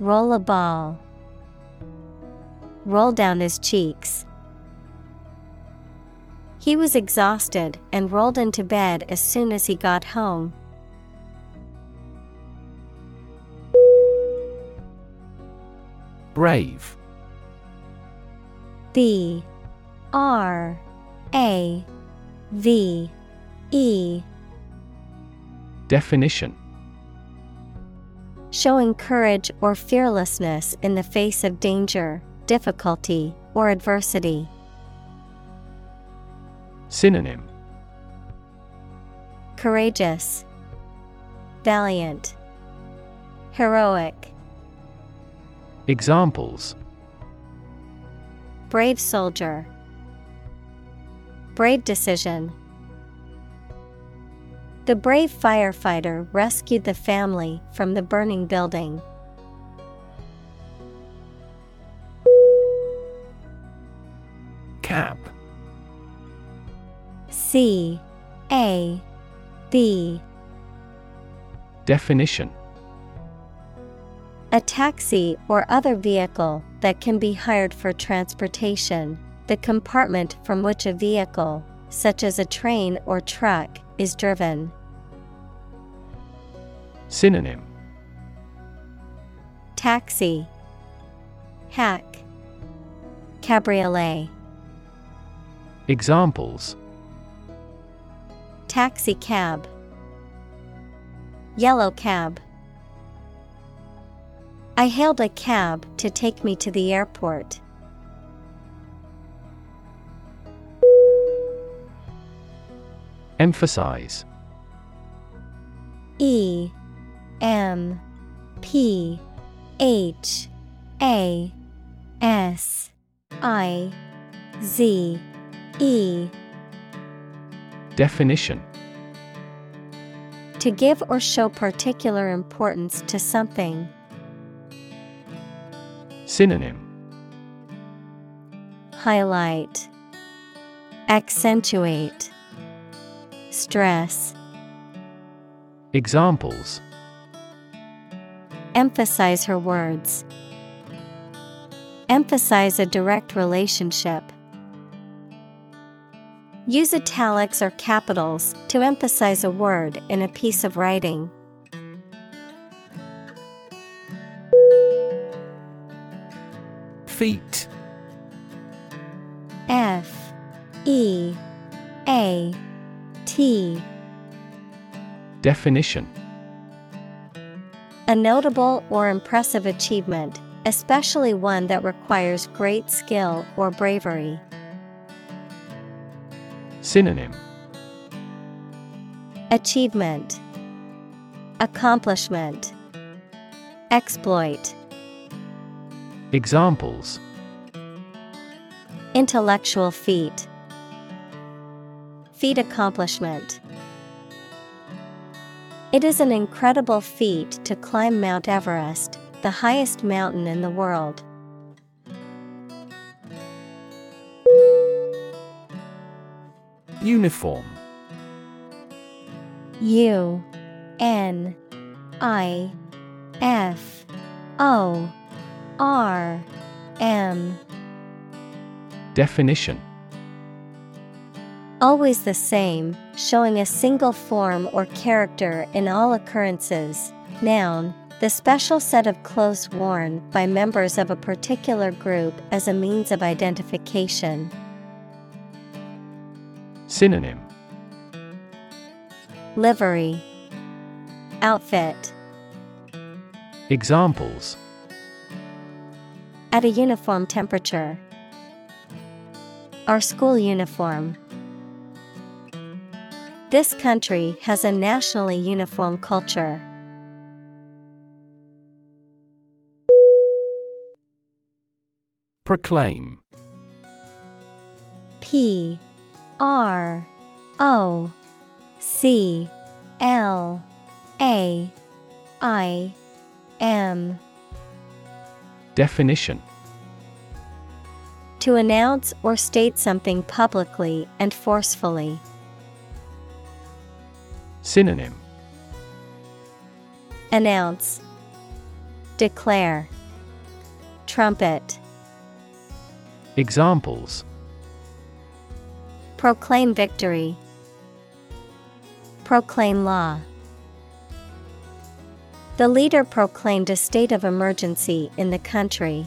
[0.00, 0.98] Roll a ball,
[2.84, 4.26] Roll down his cheeks.
[6.58, 10.52] He was exhausted and rolled into bed as soon as he got home.
[16.34, 16.95] Brave.
[18.96, 19.44] B
[20.14, 20.80] R
[21.34, 21.84] A
[22.52, 23.10] V
[23.70, 24.22] E.
[25.86, 26.56] Definition.
[28.52, 34.48] Showing courage or fearlessness in the face of danger, difficulty, or adversity.
[36.88, 37.46] Synonym.
[39.58, 40.46] Courageous,
[41.64, 42.34] Valiant,
[43.52, 44.32] Heroic.
[45.86, 46.74] Examples
[48.76, 49.66] Brave soldier.
[51.54, 52.52] Brave decision.
[54.84, 59.00] The brave firefighter rescued the family from the burning building.
[64.82, 65.16] Cab.
[67.30, 67.98] C
[68.52, 69.00] A
[69.70, 70.20] B
[71.86, 72.50] Definition
[74.52, 79.18] A taxi or other vehicle that can be hired for transportation,
[79.48, 84.70] the compartment from which a vehicle, such as a train or truck, is driven.
[87.08, 87.60] Synonym
[89.74, 90.46] Taxi,
[91.70, 92.04] Hack,
[93.40, 94.28] Cabriolet.
[95.88, 96.76] Examples
[98.68, 99.66] Taxi cab,
[101.56, 102.38] Yellow cab.
[104.78, 107.60] I hailed a cab to take me to the airport.
[113.38, 114.26] Emphasize
[116.18, 116.70] E
[117.40, 118.00] M
[118.60, 119.18] P
[119.80, 120.48] H
[121.00, 121.52] A
[122.20, 122.90] S
[123.42, 123.92] I
[124.62, 125.20] Z
[125.78, 126.28] E
[127.96, 128.62] Definition
[130.58, 133.88] To give or show particular importance to something.
[136.36, 136.76] Synonym
[138.92, 139.88] Highlight,
[141.08, 142.30] Accentuate,
[143.48, 144.34] Stress.
[145.94, 146.82] Examples
[148.74, 150.26] Emphasize her words.
[152.10, 154.22] Emphasize a direct relationship.
[156.66, 161.30] Use italics or capitals to emphasize a word in a piece of writing.
[167.16, 167.66] Feat
[169.70, 170.34] F
[170.84, 171.34] E
[172.06, 172.54] A
[173.24, 173.82] T.
[175.40, 176.06] Definition.
[178.06, 184.38] A notable or impressive achievement, especially one that requires great skill or bravery.
[186.82, 187.32] Synonym.
[189.50, 190.38] Achievement.
[191.60, 192.74] Accomplishment.
[193.90, 194.75] Exploit
[196.32, 197.20] Examples.
[199.14, 200.48] Intellectual feat.
[202.32, 203.60] Feat accomplishment.
[205.92, 211.22] It is an incredible feat to climb Mount Everest, the highest mountain in the world.
[217.02, 217.64] Uniform.
[219.80, 220.42] U
[220.98, 221.54] N
[222.20, 222.72] I
[223.40, 224.04] F
[224.58, 225.12] O
[225.78, 226.42] R
[227.00, 227.58] M.
[229.14, 229.80] Definition.
[231.80, 237.12] Always the same, showing a single form or character in all occurrences.
[237.42, 242.72] Noun, the special set of clothes worn by members of a particular group as a
[242.72, 244.50] means of identification.
[246.86, 247.40] Synonym.
[249.56, 250.22] Livery.
[251.42, 252.12] Outfit.
[253.68, 254.56] Examples
[256.56, 257.98] At a uniform temperature.
[259.86, 261.14] Our school uniform.
[263.50, 266.58] This country has a nationally uniform culture.
[272.46, 273.18] Proclaim
[275.20, 275.78] P
[276.40, 277.06] R
[277.60, 278.10] O
[278.78, 279.50] C
[280.00, 280.64] L
[281.20, 281.70] A
[282.40, 282.94] I
[283.60, 284.18] M
[285.74, 286.40] Definition
[288.46, 292.16] To announce or state something publicly and forcefully.
[294.62, 295.14] Synonym
[297.32, 298.00] Announce
[299.16, 299.88] Declare
[301.08, 301.80] Trumpet
[303.36, 304.22] Examples
[306.16, 307.36] Proclaim victory.
[309.24, 310.20] Proclaim law.
[312.58, 316.06] The leader proclaimed a state of emergency in the country.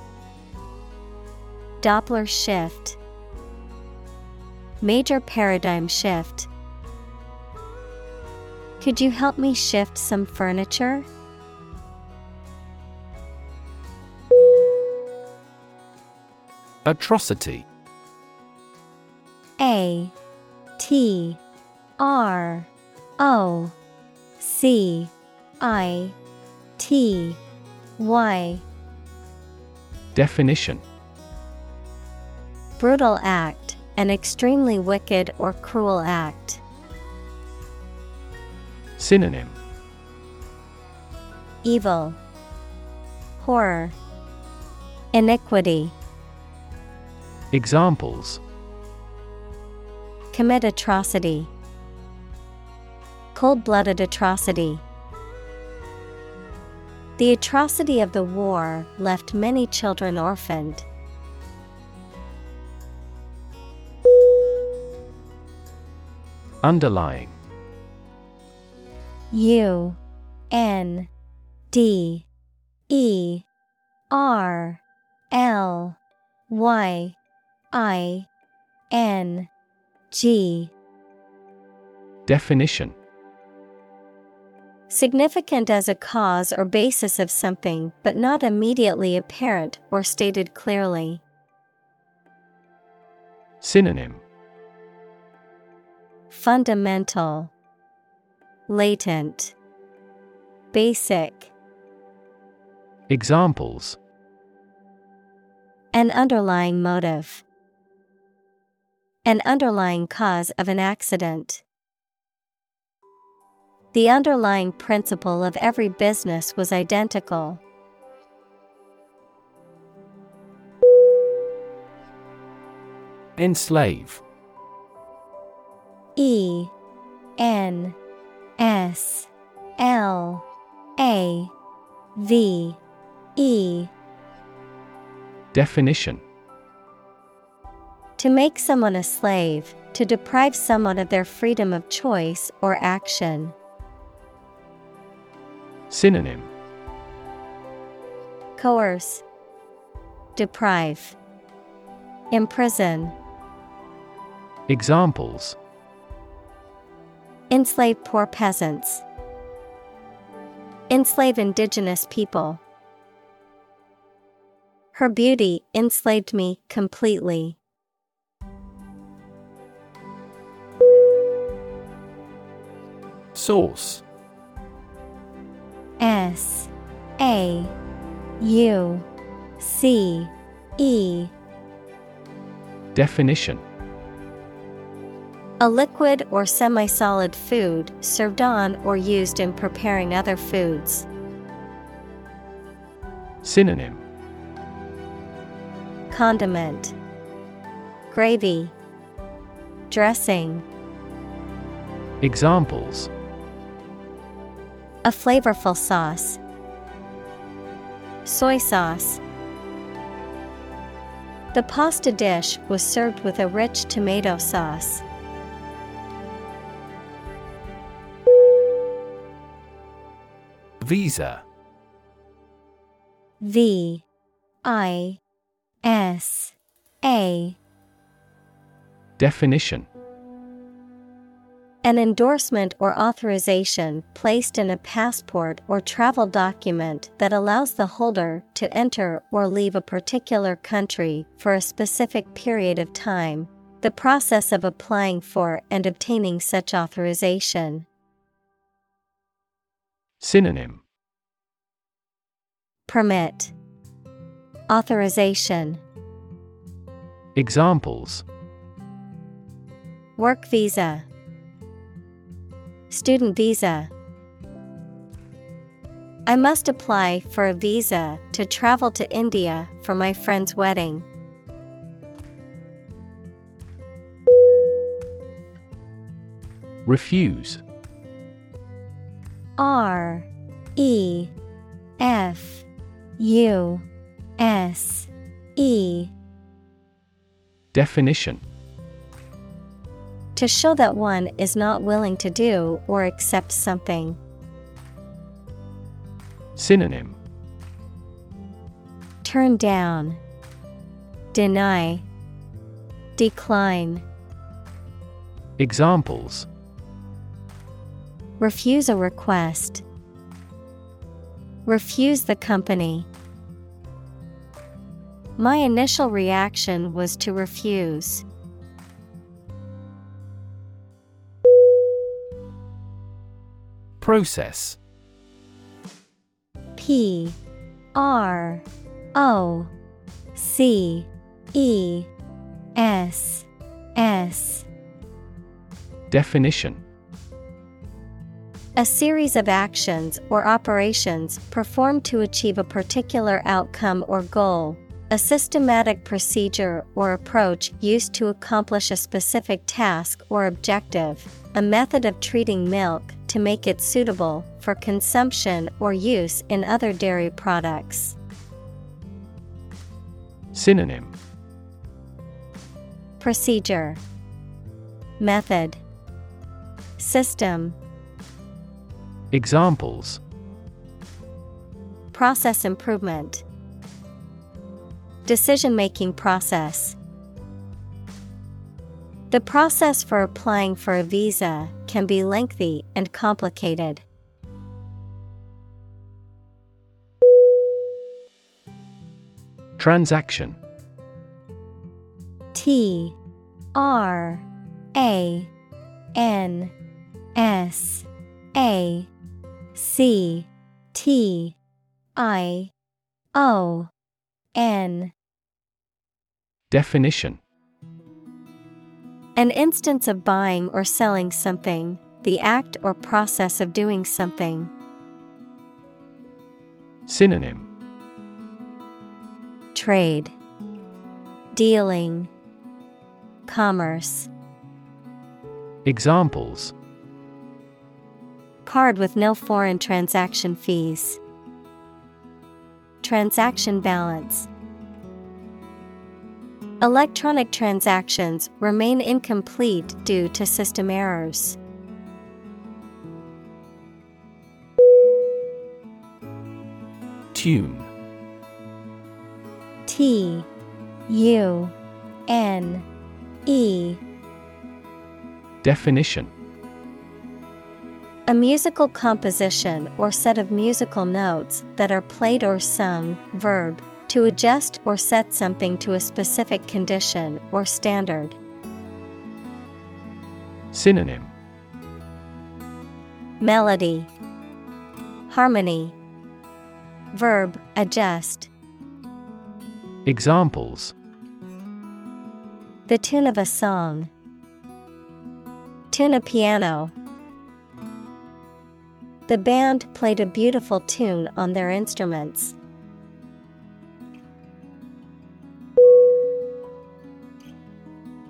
[1.81, 2.97] Doppler shift
[4.83, 6.47] Major paradigm shift.
[8.81, 11.03] Could you help me shift some furniture?
[16.85, 17.63] Atrocity
[19.59, 20.09] A
[20.79, 21.37] T
[21.99, 22.65] R
[23.19, 23.71] O
[24.39, 25.07] C
[25.61, 26.11] I
[26.79, 27.35] T
[27.99, 28.59] Y
[30.15, 30.81] Definition
[32.81, 36.59] Brutal act, an extremely wicked or cruel act.
[38.97, 39.47] Synonym
[41.63, 42.11] Evil,
[43.41, 43.91] Horror,
[45.13, 45.91] Iniquity.
[47.51, 48.39] Examples
[50.33, 51.45] Commit atrocity.
[53.35, 54.79] Cold blooded atrocity.
[57.17, 60.83] The atrocity of the war left many children orphaned.
[66.63, 67.29] Underlying.
[69.31, 69.95] U
[70.51, 71.07] N
[71.71, 72.25] D
[72.89, 73.41] E
[74.11, 74.79] R
[75.31, 75.97] L
[76.49, 77.15] Y
[77.73, 78.27] I
[78.91, 79.49] N
[80.11, 80.69] G.
[82.27, 82.93] Definition.
[84.87, 91.21] Significant as a cause or basis of something, but not immediately apparent or stated clearly.
[93.61, 94.20] Synonym
[96.41, 97.51] Fundamental,
[98.67, 99.53] Latent,
[100.71, 101.51] Basic.
[103.09, 103.99] Examples
[105.93, 107.43] An underlying motive.
[109.23, 111.61] An underlying cause of an accident.
[113.93, 117.59] The underlying principle of every business was identical.
[123.37, 124.23] Enslave
[126.15, 126.67] E
[127.37, 127.93] N
[128.59, 129.27] S
[129.79, 130.45] L
[130.99, 131.47] A
[132.17, 132.75] V
[133.35, 133.87] E.
[135.53, 136.19] Definition.
[138.17, 143.51] To make someone a slave, to deprive someone of their freedom of choice or action.
[145.89, 146.41] Synonym.
[148.57, 149.23] Coerce,
[150.35, 151.15] Deprive,
[152.31, 153.11] Imprison.
[154.69, 155.57] Examples
[157.51, 159.01] Enslave poor peasants.
[160.89, 162.57] Enslave indigenous people.
[164.93, 167.57] Her beauty enslaved me completely.
[173.33, 174.01] Sauce
[175.99, 176.69] S
[177.19, 177.65] A
[178.39, 179.03] U
[179.59, 180.25] C
[180.77, 181.27] E
[182.93, 183.59] Definition
[185.61, 191.05] A liquid or semi solid food served on or used in preparing other foods.
[193.43, 193.95] Synonym
[196.09, 196.95] Condiment
[198.09, 198.71] Gravy
[199.91, 200.63] Dressing
[202.23, 203.07] Examples
[205.05, 206.39] A flavorful sauce.
[208.23, 209.19] Soy sauce.
[211.53, 215.03] The pasta dish was served with a rich tomato sauce.
[220.91, 221.41] Visa
[223.39, 224.03] V
[224.65, 225.19] I
[225.85, 226.53] S
[227.05, 227.55] A
[229.17, 229.87] Definition
[231.85, 238.43] An endorsement or authorization placed in a passport or travel document that allows the holder
[238.55, 243.47] to enter or leave a particular country for a specific period of time.
[243.79, 247.85] The process of applying for and obtaining such authorization.
[250.19, 250.80] Synonym
[252.91, 253.53] Permit.
[254.69, 255.79] Authorization.
[257.37, 258.25] Examples.
[260.17, 261.05] Work visa.
[262.89, 263.89] Student visa.
[266.27, 271.01] I must apply for a visa to travel to India for my friend's wedding.
[276.85, 277.63] Refuse.
[279.57, 280.21] R
[280.75, 281.29] E
[282.01, 282.60] F
[283.21, 283.79] U
[284.39, 285.07] S
[285.55, 286.09] E.
[287.71, 288.41] Definition.
[290.33, 294.17] To show that one is not willing to do or accept something.
[296.55, 297.13] Synonym.
[299.23, 300.17] Turn down,
[301.33, 302.01] Deny,
[303.17, 304.01] Decline,
[305.59, 306.47] Examples.
[308.39, 309.83] Refuse a request.
[311.67, 313.05] Refuse the company.
[315.37, 318.25] My initial reaction was to refuse.
[324.01, 324.77] Process
[326.75, 327.31] P
[327.95, 328.61] R
[329.15, 329.67] O
[330.33, 331.05] C
[331.53, 332.05] E
[332.75, 333.45] S
[333.95, 334.65] S
[336.09, 336.83] Definition
[338.75, 344.75] A series of actions or operations performed to achieve a particular outcome or goal.
[345.11, 351.21] A systematic procedure or approach used to accomplish a specific task or objective.
[351.55, 356.93] A method of treating milk to make it suitable for consumption or use in other
[356.93, 358.15] dairy products.
[360.53, 361.11] Synonym.
[363.19, 363.97] Procedure.
[365.19, 365.75] Method.
[366.99, 367.73] System.
[369.33, 370.21] Examples.
[372.13, 373.43] Process improvement
[375.31, 376.97] Decision making process.
[379.29, 384.01] The process for applying for a visa can be lengthy and complicated.
[389.77, 390.53] Transaction.
[392.53, 393.15] T
[393.73, 394.37] R
[394.97, 395.47] A
[396.13, 396.71] N
[397.37, 398.05] S
[398.57, 399.07] A
[399.75, 400.45] C
[400.93, 401.55] T
[402.17, 402.69] I
[403.33, 403.87] O
[404.53, 405.13] N
[406.71, 407.37] Definition
[409.35, 414.69] An instance of buying or selling something, the act or process of doing something.
[417.07, 417.67] Synonym
[419.75, 420.31] Trade,
[421.55, 422.29] Dealing,
[423.47, 424.29] Commerce.
[425.83, 426.73] Examples
[428.63, 431.19] Card with no foreign transaction fees.
[433.03, 434.47] Transaction balance.
[436.83, 441.55] Electronic transactions remain incomplete due to system errors.
[447.35, 447.77] Tune.
[449.85, 450.43] T
[451.07, 451.71] U
[452.27, 452.83] N
[453.45, 453.95] E.
[455.61, 456.27] Definition.
[458.27, 463.79] A musical composition or set of musical notes that are played or sung, verb,
[464.11, 468.35] to adjust or set something to a specific condition or standard.
[470.71, 471.25] Synonym
[473.39, 474.05] Melody,
[475.29, 475.93] Harmony,
[477.13, 478.49] Verb, adjust.
[480.05, 480.93] Examples
[482.87, 484.09] The tune of a song.
[485.91, 486.91] Tune a piano.
[489.27, 492.55] The band played a beautiful tune on their instruments.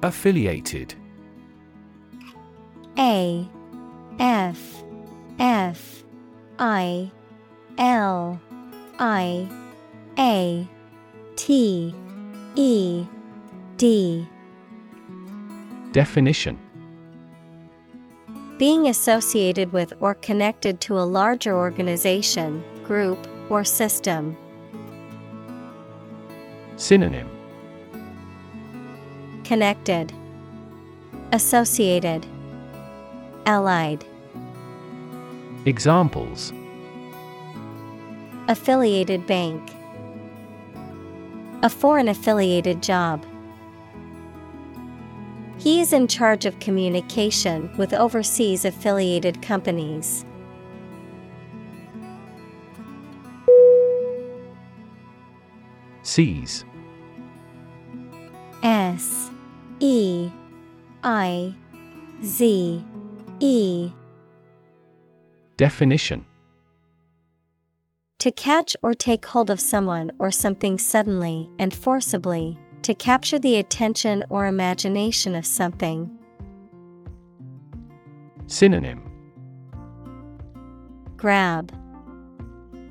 [0.04, 0.96] Affiliated.
[2.98, 3.48] A
[4.20, 4.84] F
[5.40, 6.04] F
[6.58, 7.12] I
[7.78, 8.42] L
[8.98, 9.48] I
[10.18, 10.68] A
[11.36, 11.94] T
[12.56, 13.06] E
[13.78, 14.28] D.
[15.92, 16.58] Definition.
[18.58, 24.36] Being associated with or connected to a larger organization, group, or system.
[26.76, 27.41] Synonym
[29.52, 30.14] Connected,
[31.34, 32.26] Associated,
[33.46, 34.06] Allied.
[35.66, 36.54] Examples
[38.48, 39.62] Affiliated bank.
[41.64, 43.26] A foreign affiliated job.
[45.58, 50.24] He is in charge of communication with overseas affiliated companies.
[56.04, 56.64] Seize
[58.64, 59.31] S
[59.84, 60.30] E
[61.04, 61.56] I
[62.24, 62.84] Z
[63.40, 63.92] E.
[65.58, 66.24] Definition.
[68.20, 73.56] To catch or take hold of someone or something suddenly and forcibly, to capture the
[73.58, 76.12] attention or imagination of something.
[78.46, 79.02] Synonym.
[81.18, 81.74] Grab,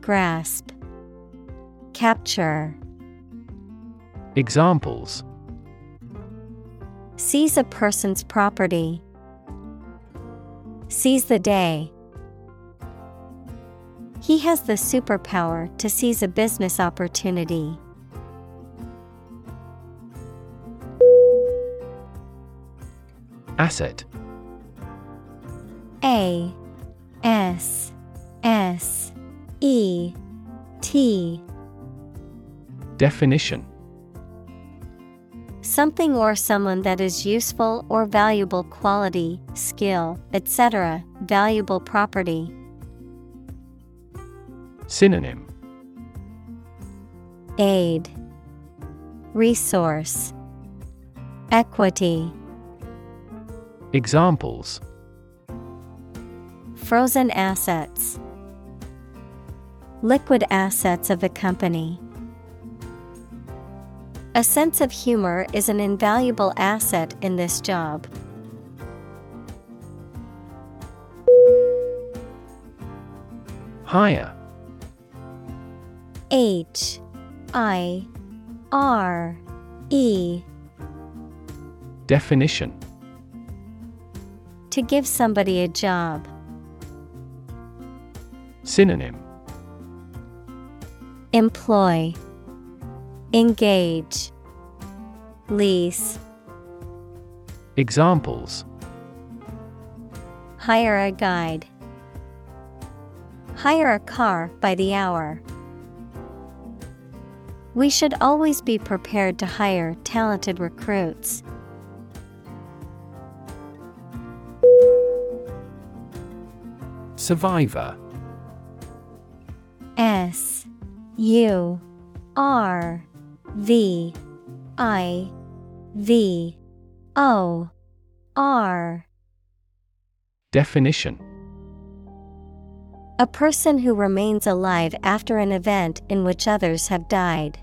[0.01, 0.73] Grasp,
[1.93, 2.77] Capture.
[4.35, 5.23] Examples
[7.21, 9.03] Seize a person's property.
[10.89, 11.93] Seize the day.
[14.23, 17.79] He has the superpower to seize a business opportunity.
[23.59, 24.03] Asset
[26.03, 26.51] A
[27.23, 27.93] S
[28.43, 29.13] S
[29.61, 30.15] E
[30.81, 31.39] T
[32.97, 33.70] Definition
[35.81, 42.55] Something or someone that is useful or valuable quality, skill, etc., valuable property.
[44.89, 45.47] Synonym
[47.57, 48.11] Aid,
[49.33, 50.35] Resource,
[51.51, 52.31] Equity.
[53.95, 54.83] Examples
[56.75, 58.21] Frozen assets.
[60.03, 61.99] Liquid assets of the company.
[64.37, 68.07] A sense of humor is an invaluable asset in this job.
[73.85, 74.33] Hire
[76.31, 77.01] H
[77.55, 78.07] I
[78.71, 79.37] R
[79.91, 80.43] E.
[82.07, 82.73] Definition.
[84.71, 86.29] To give somebody a job.
[88.63, 89.17] Synonym.
[91.33, 92.15] Employ
[93.33, 94.33] Engage
[95.49, 96.19] Lease
[97.77, 98.65] Examples
[100.59, 101.65] Hire a guide.
[103.55, 105.41] Hire a car by the hour.
[107.77, 111.45] We should always be prepared to hire talented recruits.
[117.15, 117.97] Survivor
[119.97, 120.67] S
[121.17, 121.81] U
[122.35, 123.05] R
[123.57, 124.15] V
[124.79, 125.31] I
[125.95, 126.57] V
[127.17, 127.69] O
[128.37, 129.07] R.
[130.53, 131.21] Definition
[133.19, 137.59] A person who remains alive after an event in which others have died.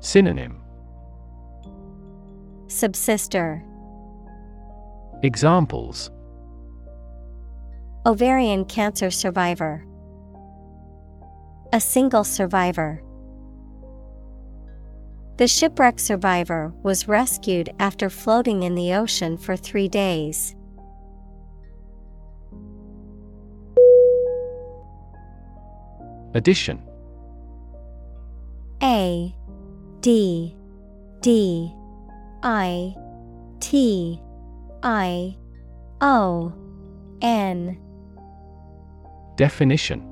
[0.00, 0.58] Synonym
[2.68, 3.62] Subsister.
[5.22, 6.10] Examples
[8.06, 9.84] Ovarian cancer survivor.
[11.72, 13.02] A single survivor.
[15.38, 20.54] The shipwreck survivor was rescued after floating in the ocean for three days.
[26.34, 26.82] Addition.
[28.82, 29.34] A
[30.00, 30.56] D
[31.20, 31.72] D
[32.42, 32.94] I
[33.60, 34.20] T
[34.82, 35.36] I
[36.00, 36.52] O
[37.22, 37.78] N.
[39.36, 40.11] Definition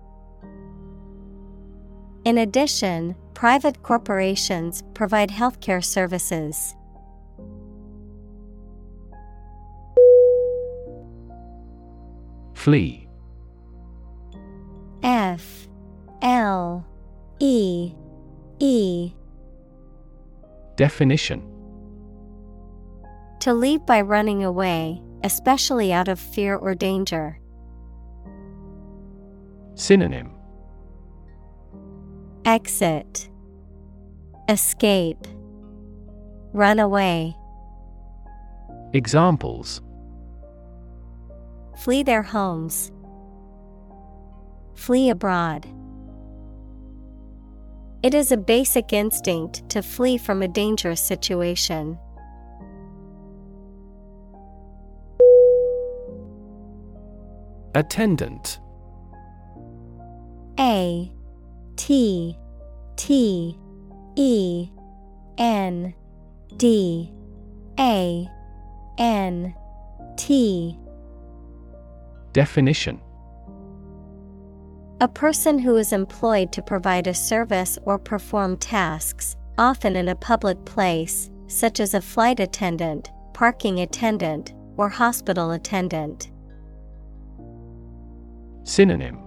[2.23, 6.75] In addition, private corporations provide healthcare services.
[12.53, 13.07] Flee.
[15.01, 15.67] F.
[16.21, 16.85] L.
[17.39, 17.93] E.
[18.59, 19.13] E.
[20.75, 21.41] Definition.
[23.39, 27.39] To leave by running away, especially out of fear or danger.
[29.73, 30.35] Synonym
[32.45, 33.29] Exit
[34.49, 35.27] Escape
[36.53, 37.35] Run away.
[38.93, 39.81] Examples
[41.77, 42.91] Flee their homes.
[44.73, 45.67] Flee abroad.
[48.01, 51.99] It is a basic instinct to flee from a dangerous situation.
[57.75, 58.59] Attendant
[60.59, 61.11] A
[61.81, 62.37] T
[62.95, 63.57] T
[64.15, 64.69] E
[65.39, 65.95] N
[66.55, 67.11] D
[67.79, 68.29] A
[68.99, 69.55] N
[70.15, 70.77] T.
[72.33, 73.01] Definition.
[74.99, 80.15] A person who is employed to provide a service or perform tasks, often in a
[80.15, 86.29] public place, such as a flight attendant, parking attendant, or hospital attendant.
[88.65, 89.20] Synonym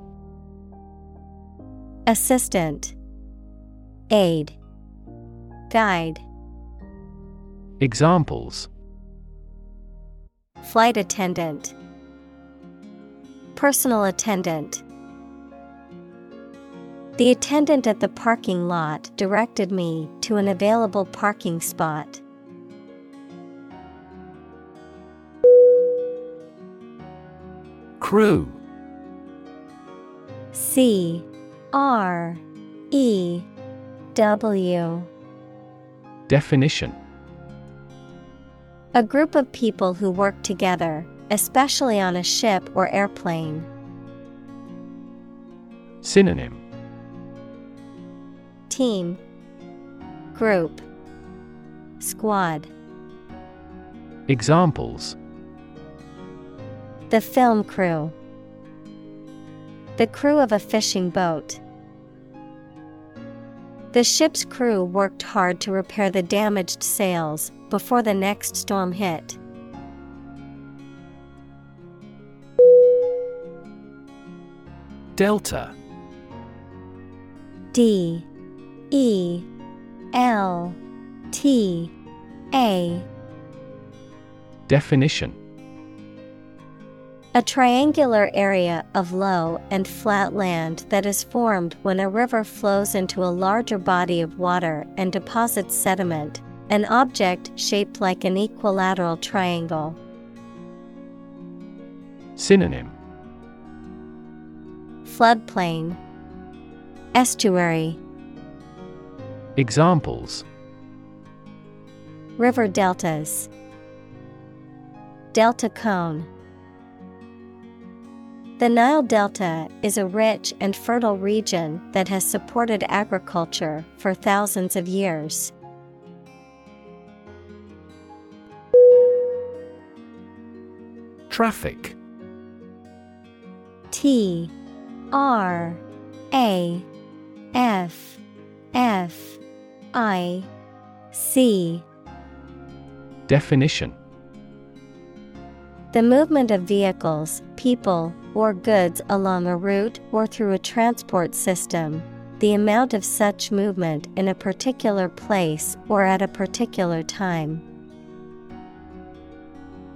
[2.06, 2.94] Assistant.
[4.10, 4.52] Aid
[5.70, 6.20] Guide.
[7.80, 8.68] Examples.
[10.64, 11.74] Flight attendant.
[13.54, 14.82] Personal attendant.
[17.16, 22.20] The attendant at the parking lot directed me to an available parking spot.
[27.98, 28.52] Crew.
[30.52, 31.24] C
[31.74, 32.38] R
[32.92, 33.42] E
[34.14, 35.02] W.
[36.28, 36.94] Definition.
[38.94, 43.66] A group of people who work together, especially on a ship or airplane.
[46.00, 46.56] Synonym.
[48.68, 49.18] Team.
[50.32, 50.80] Group.
[51.98, 52.68] Squad.
[54.28, 55.16] Examples.
[57.10, 58.12] The film crew.
[59.96, 61.58] The crew of a fishing boat.
[63.94, 69.38] The ship's crew worked hard to repair the damaged sails before the next storm hit.
[75.14, 75.72] Delta.
[77.70, 78.26] D.
[78.90, 79.44] E.
[80.12, 80.74] L.
[81.30, 81.88] T.
[82.52, 83.00] A.
[84.66, 85.43] Definition
[87.36, 92.94] A triangular area of low and flat land that is formed when a river flows
[92.94, 99.16] into a larger body of water and deposits sediment, an object shaped like an equilateral
[99.16, 99.96] triangle.
[102.36, 102.92] Synonym
[105.02, 105.96] Floodplain.
[107.16, 107.98] Estuary.
[109.56, 110.44] Examples
[112.38, 113.48] River deltas.
[115.32, 116.24] Delta cone
[118.58, 124.76] The Nile Delta is a rich and fertile region that has supported agriculture for thousands
[124.76, 125.52] of years.
[131.30, 131.96] Traffic.
[133.90, 134.48] T
[135.12, 135.76] R
[136.32, 136.80] A
[137.54, 138.18] F
[138.72, 139.38] F
[139.94, 140.44] I
[141.10, 141.82] C
[143.26, 143.92] Definition
[145.92, 152.02] The movement of vehicles, people, or goods along a route or through a transport system,
[152.40, 157.62] the amount of such movement in a particular place or at a particular time.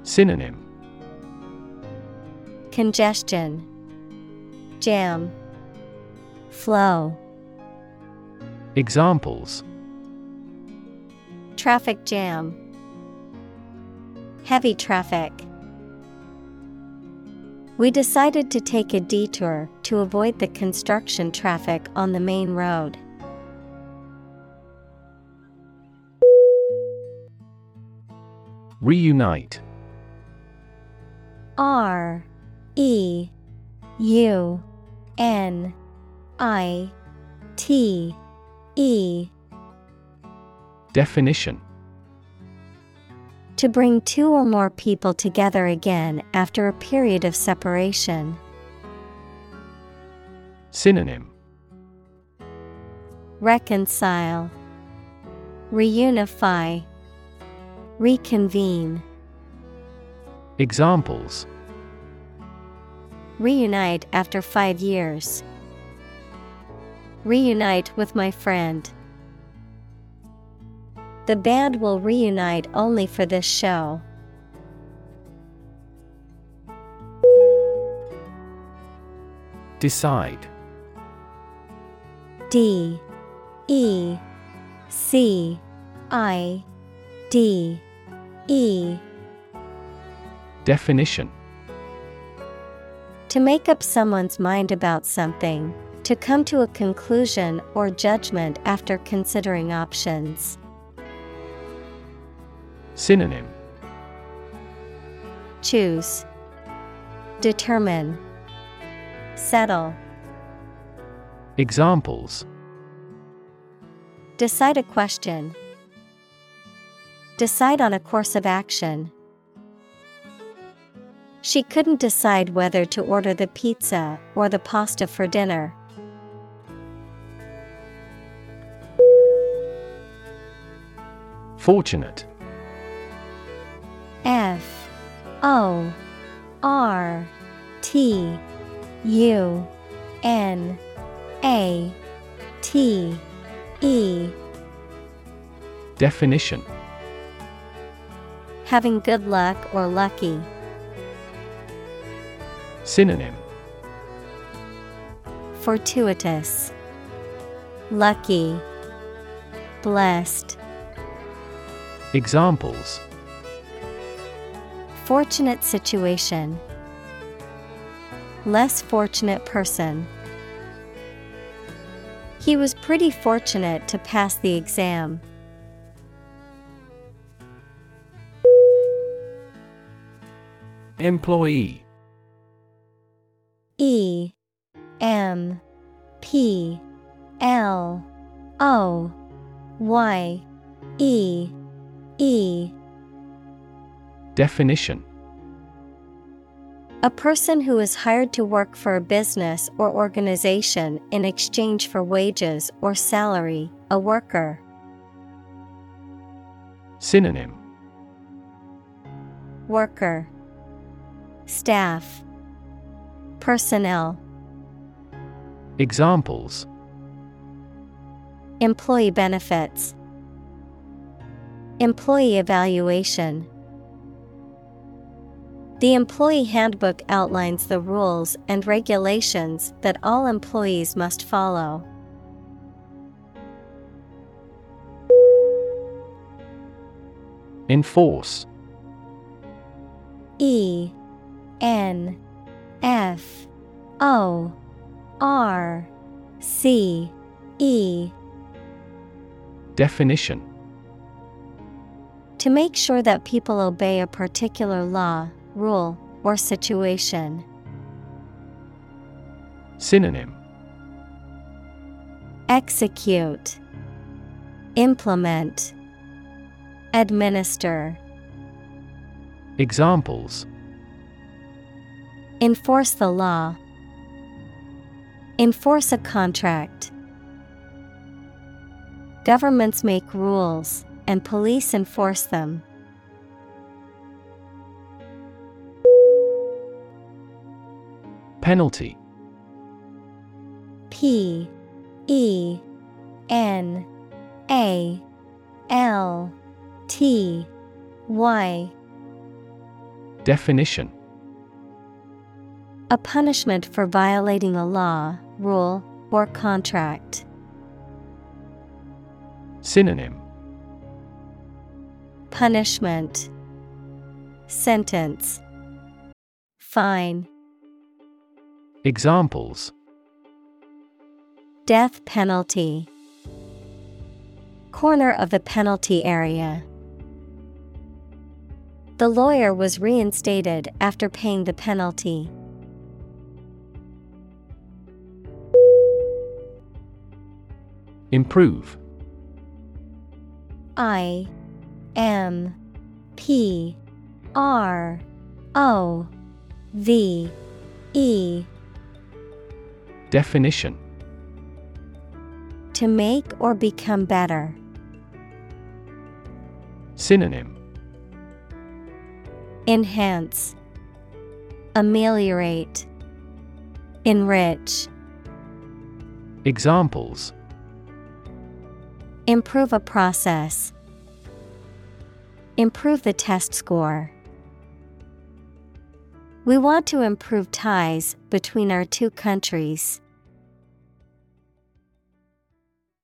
[0.03, 0.57] Synonym
[2.73, 3.63] Congestion,
[4.81, 5.31] Jam,
[6.49, 7.15] Flow.
[8.77, 9.63] Examples
[11.57, 12.57] Traffic jam.
[14.45, 15.33] Heavy traffic.
[17.79, 22.99] We decided to take a detour to avoid the construction traffic on the main road.
[28.81, 29.61] Reunite.
[31.57, 32.25] R
[32.75, 33.29] E
[34.01, 34.63] U
[35.17, 35.73] N
[36.41, 36.91] I
[37.55, 38.15] T
[38.75, 39.29] E
[40.93, 41.61] Definition
[43.59, 48.39] To bring two or more people together again after a period of separation.
[50.71, 51.29] Synonym
[53.41, 54.49] Reconcile,
[55.73, 56.85] Reunify,
[57.99, 59.03] Reconvene.
[60.59, 61.45] Examples
[63.41, 65.43] Reunite after five years.
[67.25, 68.89] Reunite with my friend.
[71.29, 74.01] The band will reunite only for this show.
[79.79, 80.47] Decide.
[82.49, 82.99] D.
[83.67, 84.17] E.
[84.89, 85.61] C.
[86.11, 86.65] I.
[87.29, 87.79] D.
[88.47, 88.97] E.
[90.65, 91.31] Definition.
[93.29, 95.75] To make up someone's mind about something,
[96.05, 100.57] to come to a conclusion or judgment after considering options.
[102.99, 103.47] Synonym
[105.63, 106.27] Choose,
[107.41, 108.19] Determine,
[109.37, 109.95] Settle.
[111.59, 112.45] Examples
[114.37, 115.55] Decide a question.
[117.37, 119.13] Decide on a course of action.
[121.41, 125.73] She couldn't decide whether to order the pizza or the pasta for dinner.
[131.59, 132.27] Fortunate.
[134.29, 134.91] F
[135.43, 135.91] O
[136.63, 137.27] R
[137.81, 138.39] T
[139.03, 139.67] U
[140.23, 140.79] N
[141.43, 141.91] A
[142.61, 143.19] T
[143.81, 144.29] E.
[145.97, 146.63] Definition.
[148.67, 150.39] Having good luck or lucky.
[152.85, 153.35] Synonym.
[155.63, 156.71] Fortuitous,
[157.91, 158.61] Lucky,
[159.83, 160.59] Blessed.
[162.13, 163.01] Examples
[165.09, 166.61] Fortunate situation.
[168.45, 170.07] Less fortunate person.
[172.43, 175.19] He was pretty fortunate to pass the exam.
[180.99, 181.83] Employee.
[183.79, 184.33] E.
[185.01, 185.59] M.
[186.21, 186.79] P.
[187.41, 188.05] L.
[188.61, 189.11] O.
[189.79, 190.43] Y.
[190.99, 191.49] E.
[192.19, 192.73] E
[194.39, 195.03] Definition.
[197.03, 202.05] A person who is hired to work for a business or organization in exchange for
[202.05, 204.61] wages or salary, a worker.
[207.01, 207.53] Synonym.
[209.67, 210.29] Worker,
[211.47, 212.23] Staff,
[213.41, 214.17] Personnel,
[215.81, 216.65] Examples.
[218.61, 219.97] Employee benefits,
[221.81, 223.45] Employee evaluation.
[225.81, 231.87] The employee handbook outlines the rules and regulations that all employees must follow.
[237.69, 238.47] Enforce.
[240.39, 240.91] E
[241.61, 242.19] N
[242.83, 243.47] F
[244.01, 244.53] O
[245.21, 245.89] R
[246.41, 247.13] C
[247.59, 248.11] E.
[249.77, 250.43] Definition.
[252.39, 255.29] To make sure that people obey a particular law,
[255.59, 257.45] rule, or situation.
[259.79, 260.35] Synonym
[262.49, 263.59] Execute,
[264.77, 265.75] Implement,
[266.95, 267.99] Administer.
[269.59, 270.47] Examples
[272.41, 273.57] Enforce the law.
[275.39, 276.93] Enforce a contract.
[279.25, 282.63] Governments make rules, and police enforce them.
[288.49, 288.97] Penalty.
[290.89, 291.47] P
[292.07, 292.59] E
[293.29, 293.87] N
[294.51, 295.03] A
[295.69, 296.33] L
[296.87, 297.47] T
[298.09, 298.73] Y.
[300.25, 300.91] Definition.
[302.91, 307.27] A punishment for violating a law, rule, or contract.
[309.61, 310.19] Synonym.
[312.31, 313.29] Punishment.
[314.47, 315.39] Sentence.
[316.57, 317.29] Fine
[318.89, 319.71] Examples
[321.67, 322.89] Death penalty
[324.73, 326.63] Corner of the penalty area.
[328.97, 332.31] The lawyer was reinstated after paying the penalty.
[338.11, 338.79] Improve
[340.79, 341.29] I
[341.95, 342.55] M
[343.17, 343.77] P
[344.35, 344.99] R
[345.55, 346.09] O
[346.73, 347.31] V
[347.93, 348.45] E
[350.11, 350.77] Definition
[352.75, 354.55] To make or become better.
[356.95, 357.55] Synonym
[359.67, 360.55] Enhance,
[361.77, 362.87] Ameliorate,
[364.07, 364.89] Enrich.
[366.47, 367.35] Examples
[369.27, 370.73] Improve a process.
[372.57, 374.11] Improve the test score.
[376.49, 380.01] We want to improve ties between our two countries.